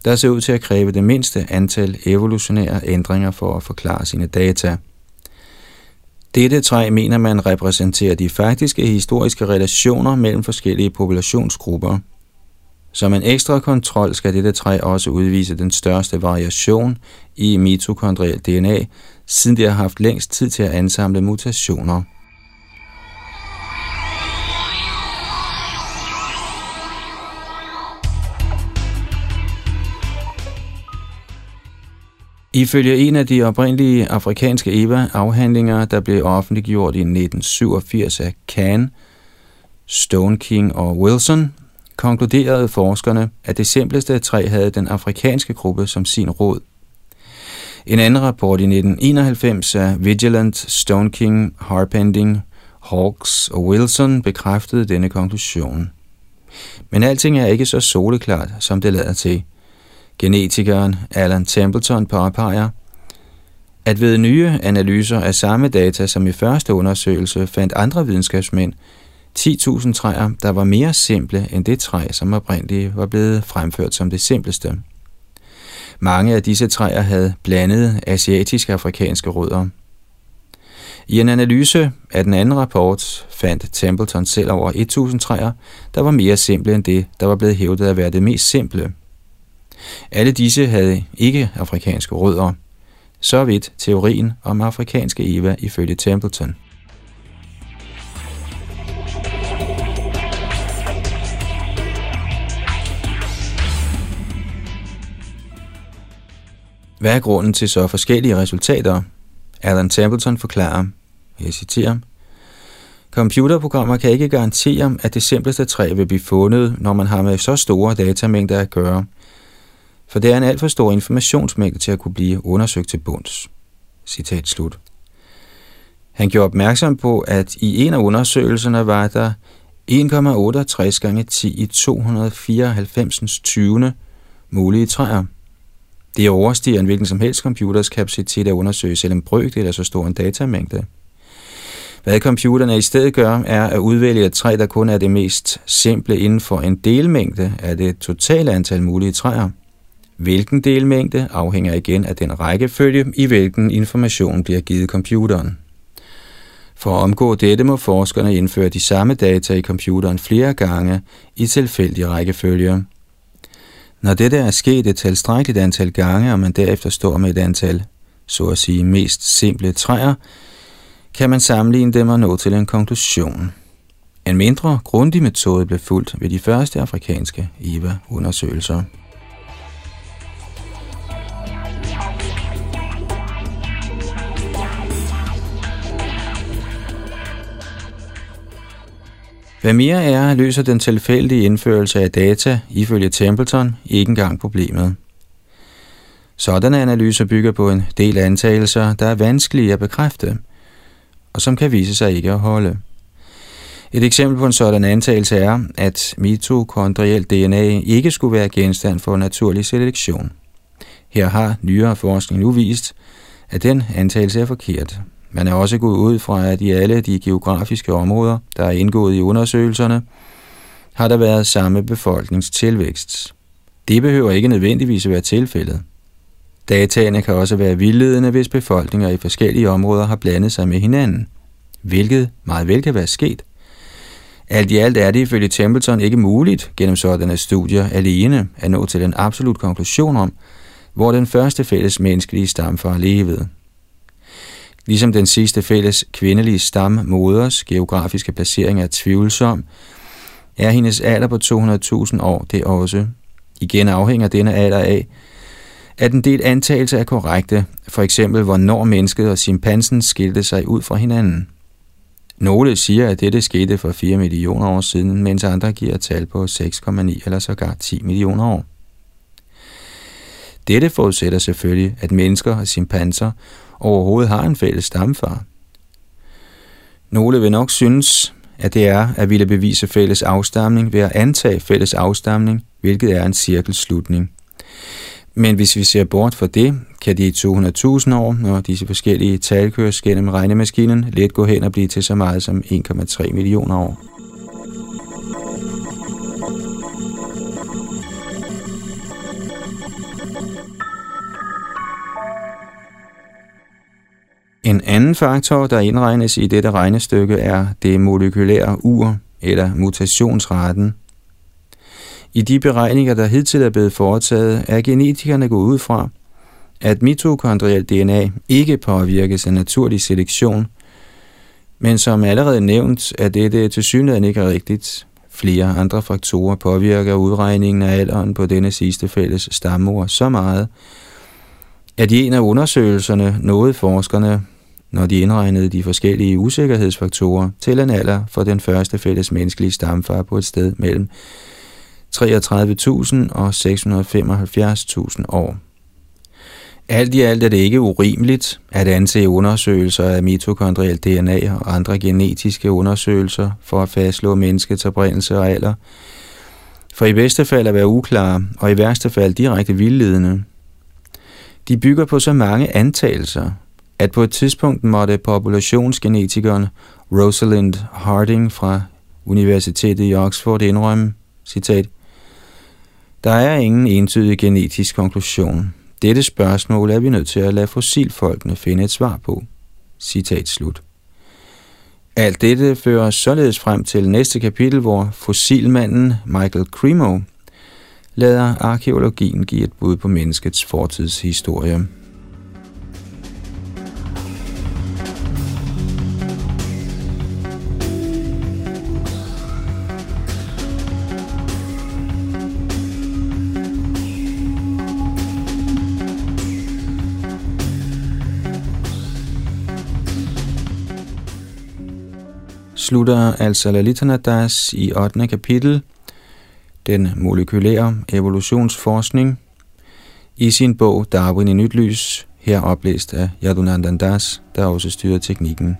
der 0.05 0.15
ser 0.15 0.29
ud 0.29 0.41
til 0.41 0.51
at 0.51 0.61
kræve 0.61 0.91
det 0.91 1.03
mindste 1.03 1.45
antal 1.49 1.97
evolutionære 2.05 2.81
ændringer 2.83 3.31
for 3.31 3.57
at 3.57 3.63
forklare 3.63 4.05
sine 4.05 4.27
data. 4.27 4.77
Dette 6.35 6.61
træ 6.61 6.89
mener 6.89 7.17
man 7.17 7.45
repræsenterer 7.45 8.15
de 8.15 8.29
faktiske 8.29 8.87
historiske 8.87 9.45
relationer 9.45 10.15
mellem 10.15 10.43
forskellige 10.43 10.89
populationsgrupper. 10.89 11.99
Som 12.91 13.13
en 13.13 13.23
ekstra 13.23 13.59
kontrol 13.59 14.15
skal 14.15 14.33
dette 14.33 14.51
træ 14.51 14.79
også 14.83 15.09
udvise 15.09 15.55
den 15.55 15.71
største 15.71 16.21
variation 16.21 16.97
i 17.35 17.57
mitokondriel 17.57 18.39
DNA, 18.39 18.85
siden 19.27 19.57
det 19.57 19.67
har 19.67 19.75
haft 19.75 19.99
længst 19.99 20.31
tid 20.31 20.49
til 20.49 20.63
at 20.63 20.71
ansamle 20.71 21.21
mutationer. 21.21 22.01
Ifølge 32.55 32.97
en 32.97 33.15
af 33.15 33.27
de 33.27 33.43
oprindelige 33.43 34.11
afrikanske 34.11 34.71
EVA-afhandlinger, 34.83 35.85
der 35.85 35.99
blev 35.99 36.25
offentliggjort 36.25 36.95
i 36.95 36.99
1987 36.99 38.19
af 38.19 38.33
Kahn, 38.47 38.89
Stone 39.85 40.37
King 40.37 40.75
og 40.75 40.99
Wilson, 40.99 41.53
konkluderede 41.95 42.67
forskerne, 42.67 43.29
at 43.43 43.57
det 43.57 43.67
simpleste 43.67 44.19
træ 44.19 44.47
havde 44.47 44.69
den 44.69 44.87
afrikanske 44.87 45.53
gruppe 45.53 45.87
som 45.87 46.05
sin 46.05 46.29
råd. 46.29 46.59
En 47.85 47.99
anden 47.99 48.21
rapport 48.21 48.59
i 48.59 48.63
1991 48.63 49.75
af 49.75 49.95
Vigilant, 49.99 50.57
Stone 50.57 51.11
King, 51.11 51.55
Harpending 51.59 52.41
Hawks 52.81 53.47
og 53.47 53.65
Wilson 53.65 54.21
bekræftede 54.21 54.85
denne 54.85 55.09
konklusion. 55.09 55.91
Men 56.89 57.03
alting 57.03 57.39
er 57.39 57.45
ikke 57.45 57.65
så 57.65 57.79
soleklart, 57.79 58.49
som 58.59 58.81
det 58.81 58.93
lader 58.93 59.13
til. 59.13 59.43
Genetikeren 60.23 60.95
Alan 61.11 61.45
Templeton 61.45 62.05
påpeger, 62.05 62.69
at 63.85 64.01
ved 64.01 64.17
nye 64.17 64.59
analyser 64.63 65.19
af 65.19 65.35
samme 65.35 65.67
data 65.67 66.07
som 66.07 66.27
i 66.27 66.31
første 66.31 66.73
undersøgelse 66.73 67.47
fandt 67.47 67.73
andre 67.75 68.05
videnskabsmænd 68.05 68.73
10.000 69.39 69.93
træer, 69.93 70.31
der 70.41 70.49
var 70.49 70.63
mere 70.63 70.93
simple 70.93 71.47
end 71.51 71.65
det 71.65 71.79
træ, 71.79 72.07
som 72.11 72.33
oprindeligt 72.33 72.95
var 72.95 73.05
blevet 73.05 73.43
fremført 73.43 73.93
som 73.93 74.09
det 74.09 74.21
simpleste. 74.21 74.73
Mange 75.99 76.35
af 76.35 76.43
disse 76.43 76.67
træer 76.67 77.01
havde 77.01 77.33
blandede 77.43 77.99
asiatiske 78.07 78.73
afrikanske 78.73 79.29
rødder. 79.29 79.67
I 81.07 81.19
en 81.19 81.29
analyse 81.29 81.91
af 82.11 82.23
den 82.23 82.33
anden 82.33 82.57
rapport 82.57 83.27
fandt 83.29 83.69
Templeton 83.71 84.25
selv 84.25 84.51
over 84.51 84.71
1000 84.75 85.19
træer, 85.19 85.51
der 85.95 86.01
var 86.01 86.11
mere 86.11 86.37
simple 86.37 86.75
end 86.75 86.83
det, 86.83 87.05
der 87.19 87.25
var 87.25 87.35
blevet 87.35 87.55
hævdet 87.55 87.85
at 87.85 87.97
være 87.97 88.09
det 88.09 88.23
mest 88.23 88.49
simple. 88.49 88.93
Alle 90.11 90.31
disse 90.31 90.67
havde 90.67 91.03
ikke 91.17 91.49
afrikanske 91.55 92.15
rødder. 92.15 92.53
Så 93.19 93.43
vidt 93.43 93.71
teorien 93.77 94.33
om 94.43 94.61
afrikanske 94.61 95.35
Eva 95.35 95.55
ifølge 95.59 95.95
Templeton. 95.95 96.55
Hvad 106.99 107.15
er 107.15 107.19
grunden 107.19 107.53
til 107.53 107.69
så 107.69 107.87
forskellige 107.87 108.37
resultater? 108.37 109.01
Alan 109.61 109.89
Templeton 109.89 110.37
forklarer, 110.37 110.85
jeg 111.39 111.53
citerer, 111.53 111.97
Computerprogrammer 113.11 113.97
kan 113.97 114.11
ikke 114.11 114.29
garantere, 114.29 114.97
at 115.03 115.13
det 115.13 115.23
simpleste 115.23 115.65
træ 115.65 115.93
vil 115.93 116.05
blive 116.05 116.19
fundet, 116.19 116.75
når 116.79 116.93
man 116.93 117.07
har 117.07 117.21
med 117.21 117.37
så 117.37 117.55
store 117.55 117.95
datamængder 117.95 118.59
at 118.59 118.69
gøre, 118.69 119.05
for 120.13 120.19
det 120.19 120.31
er 120.31 120.37
en 120.37 120.43
alt 120.43 120.59
for 120.59 120.67
stor 120.67 120.91
informationsmængde 120.91 121.79
til 121.79 121.91
at 121.91 121.99
kunne 121.99 122.13
blive 122.13 122.45
undersøgt 122.45 122.89
til 122.89 122.97
bunds. 122.97 123.49
Citat 124.05 124.47
slut. 124.47 124.79
Han 126.11 126.29
gjorde 126.29 126.45
opmærksom 126.45 126.97
på, 126.97 127.19
at 127.19 127.55
i 127.55 127.85
en 127.85 127.93
af 127.93 127.97
undersøgelserne 127.97 128.87
var 128.87 129.07
der 129.07 129.31
1,68 129.91 130.99
gange 130.99 131.23
10 131.23 131.61
i 131.61 131.65
294. 131.65 133.39
20. 133.39 133.93
mulige 134.49 134.85
træer. 134.85 135.23
Det 136.17 136.29
overstiger 136.29 136.79
en 136.79 136.85
hvilken 136.85 137.05
som 137.05 137.19
helst 137.19 137.41
computers 137.41 137.89
kapacitet 137.89 138.47
at 138.47 138.51
undersøge 138.51 138.95
selv 138.95 139.13
en 139.13 139.21
brøkdel 139.21 139.67
af 139.67 139.73
så 139.73 139.83
stor 139.83 140.07
en 140.07 140.13
datamængde. 140.13 140.85
Hvad 142.03 142.19
computerne 142.19 142.77
i 142.77 142.81
stedet 142.81 143.13
gør, 143.13 143.39
er 143.45 143.67
at 143.67 143.77
udvælge 143.77 144.25
et 144.25 144.33
træ, 144.33 144.55
der 144.59 144.65
kun 144.65 144.89
er 144.89 144.97
det 144.97 145.11
mest 145.11 145.61
simple 145.65 146.17
inden 146.17 146.39
for 146.39 146.59
en 146.59 146.75
delmængde 146.75 147.53
af 147.59 147.77
det 147.77 147.97
totale 147.97 148.51
antal 148.51 148.83
mulige 148.83 149.11
træer. 149.11 149.49
Hvilken 150.17 150.61
delmængde 150.61 151.27
afhænger 151.31 151.73
igen 151.73 152.05
af 152.05 152.15
den 152.15 152.39
rækkefølge, 152.39 153.13
i 153.17 153.25
hvilken 153.25 153.71
information 153.71 154.43
bliver 154.43 154.61
givet 154.61 154.89
computeren. 154.89 155.57
For 156.75 156.97
at 156.97 157.03
omgå 157.03 157.35
dette 157.35 157.63
må 157.63 157.77
forskerne 157.77 158.35
indføre 158.35 158.69
de 158.69 158.79
samme 158.79 159.13
data 159.13 159.53
i 159.53 159.61
computeren 159.61 160.19
flere 160.19 160.53
gange 160.53 161.01
i 161.35 161.47
tilfældig 161.47 162.09
rækkefølge. 162.09 162.85
Når 164.01 164.13
dette 164.13 164.37
er 164.37 164.51
sket 164.51 164.87
et 164.87 164.95
tilstrækkeligt 164.95 165.57
antal 165.57 165.91
gange, 165.91 166.33
og 166.33 166.39
man 166.39 166.51
derefter 166.51 166.89
står 166.89 167.17
med 167.17 167.29
et 167.29 167.37
antal, 167.37 167.83
så 168.25 168.47
at 168.47 168.57
sige, 168.57 168.83
mest 168.83 169.37
simple 169.37 169.71
træer, 169.71 170.13
kan 171.13 171.29
man 171.29 171.39
sammenligne 171.39 171.93
dem 171.93 172.09
og 172.09 172.19
nå 172.19 172.37
til 172.37 172.53
en 172.53 172.65
konklusion. 172.65 173.53
En 174.25 174.37
mindre 174.37 174.79
grundig 174.83 175.23
metode 175.23 175.65
blev 175.65 175.79
fulgt 175.79 176.15
ved 176.19 176.29
de 176.29 176.39
første 176.39 176.81
afrikanske 176.81 177.49
IVA-undersøgelser. 177.59 178.83
Hvad 189.63 189.73
mere 189.73 190.03
er, 190.03 190.33
løser 190.33 190.61
den 190.61 190.79
tilfældige 190.79 191.43
indførelse 191.45 192.01
af 192.01 192.11
data 192.11 192.59
ifølge 192.69 193.09
Templeton 193.09 193.75
ikke 193.85 194.09
engang 194.09 194.39
problemet. 194.39 194.95
Sådanne 196.35 196.81
analyser 196.81 197.25
bygger 197.25 197.51
på 197.51 197.69
en 197.69 197.83
del 197.97 198.17
antagelser, 198.17 198.93
der 198.93 199.05
er 199.05 199.15
vanskelige 199.15 199.73
at 199.73 199.79
bekræfte, 199.79 200.37
og 201.33 201.41
som 201.41 201.55
kan 201.55 201.71
vise 201.71 201.95
sig 201.95 202.15
ikke 202.15 202.31
at 202.31 202.39
holde. 202.39 202.77
Et 203.91 204.03
eksempel 204.03 204.37
på 204.37 204.45
en 204.45 204.53
sådan 204.53 204.83
antagelse 204.83 205.37
er, 205.37 205.59
at 205.77 206.13
mitokondrielt 206.17 207.29
DNA 207.29 207.81
ikke 207.85 208.11
skulle 208.11 208.37
være 208.37 208.49
genstand 208.49 208.99
for 208.99 209.17
naturlig 209.17 209.65
selektion. 209.65 210.31
Her 211.09 211.29
har 211.29 211.55
nyere 211.61 211.95
forskning 211.95 212.41
nu 212.41 212.51
vist, 212.51 212.95
at 213.49 213.63
den 213.63 213.83
antagelse 213.95 214.41
er 214.41 214.45
forkert. 214.45 215.01
Man 215.35 215.47
er 215.47 215.53
også 215.53 215.77
gået 215.77 215.97
ud 215.97 216.19
fra, 216.19 216.47
at 216.47 216.61
i 216.61 216.71
alle 216.71 217.01
de 217.01 217.19
geografiske 217.19 217.93
områder, 217.93 218.37
der 218.57 218.63
er 218.63 218.71
indgået 218.71 219.15
i 219.15 219.21
undersøgelserne, 219.21 220.01
har 220.93 221.07
der 221.07 221.17
været 221.17 221.47
samme 221.47 221.83
befolkningstilvækst. 221.83 223.33
Det 223.87 224.01
behøver 224.01 224.31
ikke 224.31 224.47
nødvendigvis 224.47 225.05
at 225.05 225.11
være 225.11 225.21
tilfældet. 225.21 225.81
Dataene 226.69 227.21
kan 227.21 227.33
også 227.33 227.55
være 227.55 227.77
vildledende, 227.77 228.29
hvis 228.29 228.49
befolkninger 228.49 229.09
i 229.09 229.17
forskellige 229.17 229.69
områder 229.69 230.05
har 230.05 230.15
blandet 230.15 230.51
sig 230.51 230.67
med 230.67 230.79
hinanden, 230.79 231.27
hvilket 231.81 232.29
meget 232.43 232.67
vel 232.67 232.81
kan 232.81 232.93
være 232.93 233.07
sket. 233.07 233.43
Alt 234.49 234.71
i 234.71 234.77
alt 234.77 234.97
er 234.97 235.11
det 235.11 235.19
ifølge 235.19 235.47
Templeton 235.47 236.01
ikke 236.01 236.17
muligt 236.17 236.71
gennem 236.77 236.95
sådanne 236.95 237.37
studier 237.37 237.89
alene 237.89 238.47
at 238.57 238.71
nå 238.71 238.85
til 238.85 239.03
en 239.03 239.13
absolut 239.17 239.57
konklusion 239.57 240.17
om, 240.17 240.33
hvor 240.93 241.11
den 241.11 241.27
første 241.27 241.63
fælles 241.63 241.99
menneskelige 241.99 242.47
stamfar 242.47 242.97
levede. 242.97 243.47
Ligesom 244.85 245.13
den 245.13 245.25
sidste 245.25 245.61
fælles 245.61 246.05
kvindelige 246.13 246.59
stammoders 246.59 247.63
geografiske 247.63 248.31
placering 248.31 248.81
er 248.81 248.87
tvivlsom, 248.91 249.63
er 250.57 250.69
hendes 250.69 251.01
alder 251.01 251.27
på 251.27 251.39
200.000 251.43 252.21
år 252.21 252.45
det 252.51 252.63
også. 252.63 253.07
Igen 253.61 253.87
afhænger 253.87 254.27
denne 254.27 254.53
alder 254.53 254.79
af, 254.79 255.07
at 255.97 256.13
en 256.13 256.21
del 256.21 256.41
antagelser 256.43 256.97
er 256.97 257.03
korrekte, 257.03 257.65
for 257.87 258.01
eksempel 258.01 258.43
hvornår 258.43 258.83
mennesket 258.83 259.29
og 259.29 259.37
chimpansen 259.37 260.01
skilte 260.01 260.43
sig 260.43 260.67
ud 260.67 260.81
fra 260.81 260.95
hinanden. 260.95 261.49
Nogle 262.37 262.75
siger, 262.75 263.09
at 263.09 263.19
dette 263.19 263.41
skete 263.41 263.77
for 263.77 263.91
4 263.91 264.17
millioner 264.17 264.67
år 264.67 264.81
siden, 264.81 265.23
mens 265.23 265.43
andre 265.43 265.71
giver 265.71 265.97
tal 265.97 266.25
på 266.25 266.43
6,9 266.43 266.91
eller 267.25 267.39
sågar 267.39 267.73
10 267.79 268.01
millioner 268.03 268.45
år. 268.45 268.65
Dette 270.67 270.89
forudsætter 270.89 271.39
selvfølgelig, 271.39 271.95
at 271.99 272.11
mennesker 272.11 272.55
og 272.55 272.67
chimpanser 272.67 273.31
overhovedet 273.83 274.29
har 274.29 274.43
en 274.43 274.55
fælles 274.55 274.85
stamfar. 274.85 275.43
Nogle 277.11 277.41
vil 277.41 277.51
nok 277.51 277.71
synes, 277.71 278.33
at 278.57 278.73
det 278.73 278.87
er 278.87 279.07
at 279.17 279.29
ville 279.29 279.45
bevise 279.45 279.87
fælles 279.87 280.21
afstamning 280.21 280.93
ved 280.93 280.99
at 280.99 281.11
antage 281.11 281.59
fælles 281.59 281.93
afstamning, 281.93 282.63
hvilket 282.81 283.11
er 283.11 283.25
en 283.25 283.33
cirkelslutning. 283.33 284.31
Men 285.35 285.55
hvis 285.55 285.75
vi 285.75 285.83
ser 285.83 286.03
bort 286.03 286.35
fra 286.35 286.47
det, 286.47 286.79
kan 287.01 287.17
de 287.17 287.29
200.000 287.29 288.15
år, 288.15 288.37
når 288.39 288.61
disse 288.61 288.87
forskellige 288.87 289.37
tal 289.37 289.71
køres 289.71 290.01
gennem 290.01 290.29
regnemaskinen, 290.29 291.05
let 291.13 291.33
gå 291.33 291.45
hen 291.45 291.63
og 291.63 291.71
blive 291.71 291.87
til 291.87 292.03
så 292.03 292.15
meget 292.15 292.43
som 292.43 292.63
1,3 292.65 293.33
millioner 293.33 293.77
år. 293.77 294.12
En 304.63 304.81
anden 304.83 305.15
faktor, 305.15 305.67
der 305.67 305.79
indregnes 305.79 306.37
i 306.37 306.47
dette 306.47 306.71
regnestykke, 306.71 307.35
er 307.35 307.67
det 307.81 308.01
molekylære 308.01 308.85
ur, 308.85 309.17
eller 309.41 309.71
mutationsraten. 309.75 310.93
I 312.33 312.41
de 312.41 312.59
beregninger, 312.59 313.13
der 313.13 313.25
hidtil 313.25 313.61
er 313.61 313.69
blevet 313.69 313.93
foretaget, 313.93 314.65
er 314.67 314.81
genetikerne 314.81 315.49
gået 315.49 315.65
ud 315.65 315.79
fra, 315.79 316.09
at 316.81 317.01
mitokondrielt 317.01 317.89
DNA 317.89 318.29
ikke 318.49 318.77
påvirkes 318.77 319.47
af 319.47 319.53
naturlig 319.53 320.01
selektion, 320.01 320.67
men 321.79 321.97
som 321.97 322.23
allerede 322.23 322.61
nævnt, 322.61 323.13
er 323.19 323.29
dette 323.29 323.69
til 323.69 323.83
synligheden 323.83 324.23
ikke 324.23 324.47
rigtigt. 324.47 325.07
Flere 325.29 325.65
andre 325.65 326.01
faktorer 326.01 326.55
påvirker 326.55 327.13
udregningen 327.13 327.81
af 327.81 327.99
alderen 327.99 328.33
på 328.33 328.45
denne 328.45 328.71
sidste 328.71 329.07
fælles 329.07 329.49
stammor 329.51 330.05
så 330.05 330.29
meget, 330.29 330.67
at 331.97 332.11
i 332.11 332.25
en 332.25 332.33
af 332.33 332.39
undersøgelserne 332.39 333.37
nåede 333.41 333.73
forskerne 333.73 334.41
når 334.93 335.05
de 335.05 335.19
indregnede 335.19 335.69
de 335.69 335.83
forskellige 335.83 336.39
usikkerhedsfaktorer 336.39 337.49
til 337.59 337.79
en 337.79 337.89
alder 337.89 338.23
for 338.27 338.43
den 338.43 338.59
første 338.59 338.97
fælles 338.97 339.31
menneskelige 339.31 339.71
stamfar 339.71 340.23
på 340.23 340.37
et 340.37 340.45
sted 340.45 340.73
mellem 340.77 341.09
33.000 342.15 343.31
og 343.31 343.49
675.000 343.49 345.23
år. 345.27 345.57
Alt 346.89 347.15
i 347.15 347.21
alt 347.21 347.43
er 347.43 347.49
det 347.49 347.57
ikke 347.57 347.81
urimeligt 347.81 348.59
at 348.71 348.87
anse 348.87 349.29
undersøgelser 349.29 350.09
af 350.09 350.23
mitokondrielt 350.23 351.03
DNA 351.03 351.53
og 351.53 351.75
andre 351.75 351.99
genetiske 351.99 352.71
undersøgelser 352.71 353.51
for 353.61 353.83
at 353.83 353.89
fastslå 353.89 354.35
menneskets 354.35 354.85
oprindelse 354.85 355.37
og 355.37 355.49
alder, 355.49 355.73
for 356.93 357.05
i 357.05 357.13
bedste 357.13 357.45
fald 357.45 357.67
at 357.67 357.73
være 357.73 357.87
uklare, 357.87 358.43
og 358.57 358.71
i 358.71 358.77
værste 358.77 359.09
fald 359.09 359.33
direkte 359.33 359.73
vildledende. 359.73 360.43
De 361.67 361.77
bygger 361.77 362.05
på 362.05 362.19
så 362.19 362.33
mange 362.33 362.75
antagelser, 362.75 363.51
at 364.03 364.11
på 364.11 364.23
et 364.23 364.31
tidspunkt 364.31 364.83
måtte 364.83 365.17
populationsgenetikeren 365.17 366.67
Rosalind 367.11 367.73
Harding 367.91 368.51
fra 368.51 368.81
Universitetet 369.25 370.09
i 370.09 370.13
Oxford 370.13 370.61
indrømme, 370.61 371.13
citat, 371.45 371.89
der 373.23 373.31
er 373.31 373.55
ingen 373.55 373.87
entydig 373.87 374.37
genetisk 374.37 374.95
konklusion. 374.95 375.73
Dette 376.01 376.23
spørgsmål 376.23 376.91
er 376.91 376.99
vi 376.99 377.09
nødt 377.09 377.27
til 377.27 377.39
at 377.39 377.53
lade 377.53 377.67
fossilfolkene 377.67 378.55
finde 378.55 378.83
et 378.83 378.91
svar 378.91 379.19
på. 379.23 379.43
Citat 379.99 380.47
slut. 380.47 380.81
Alt 382.15 382.41
dette 382.41 382.75
fører 382.75 383.09
således 383.09 383.59
frem 383.59 383.83
til 383.83 384.09
næste 384.09 384.39
kapitel, 384.39 384.79
hvor 384.79 385.09
fossilmanden 385.13 386.13
Michael 386.25 386.65
Cremo 386.65 387.19
lader 388.15 388.55
arkeologien 388.59 389.45
give 389.45 389.63
et 389.63 389.73
bud 389.73 389.95
på 389.95 390.07
menneskets 390.07 390.65
fortidshistorie. 390.65 391.87
Slutter 412.93 413.33
altså 413.33 413.71
Lalitanadas 413.71 414.73
i 414.73 414.91
8. 414.95 415.27
kapitel, 415.27 415.81
den 416.85 417.09
molekylære 417.15 417.95
evolutionsforskning, 418.13 419.39
i 420.37 420.51
sin 420.51 420.77
bog 420.77 421.11
Darwin 421.11 421.47
i 421.47 421.53
nyt 421.53 421.73
lys, 421.73 422.27
her 422.39 422.61
oplæst 422.61 423.13
af 423.13 423.29
Yadunandandas, 423.43 424.41
der 424.55 424.65
også 424.65 424.89
styrer 424.89 425.17
teknikken. 425.17 425.77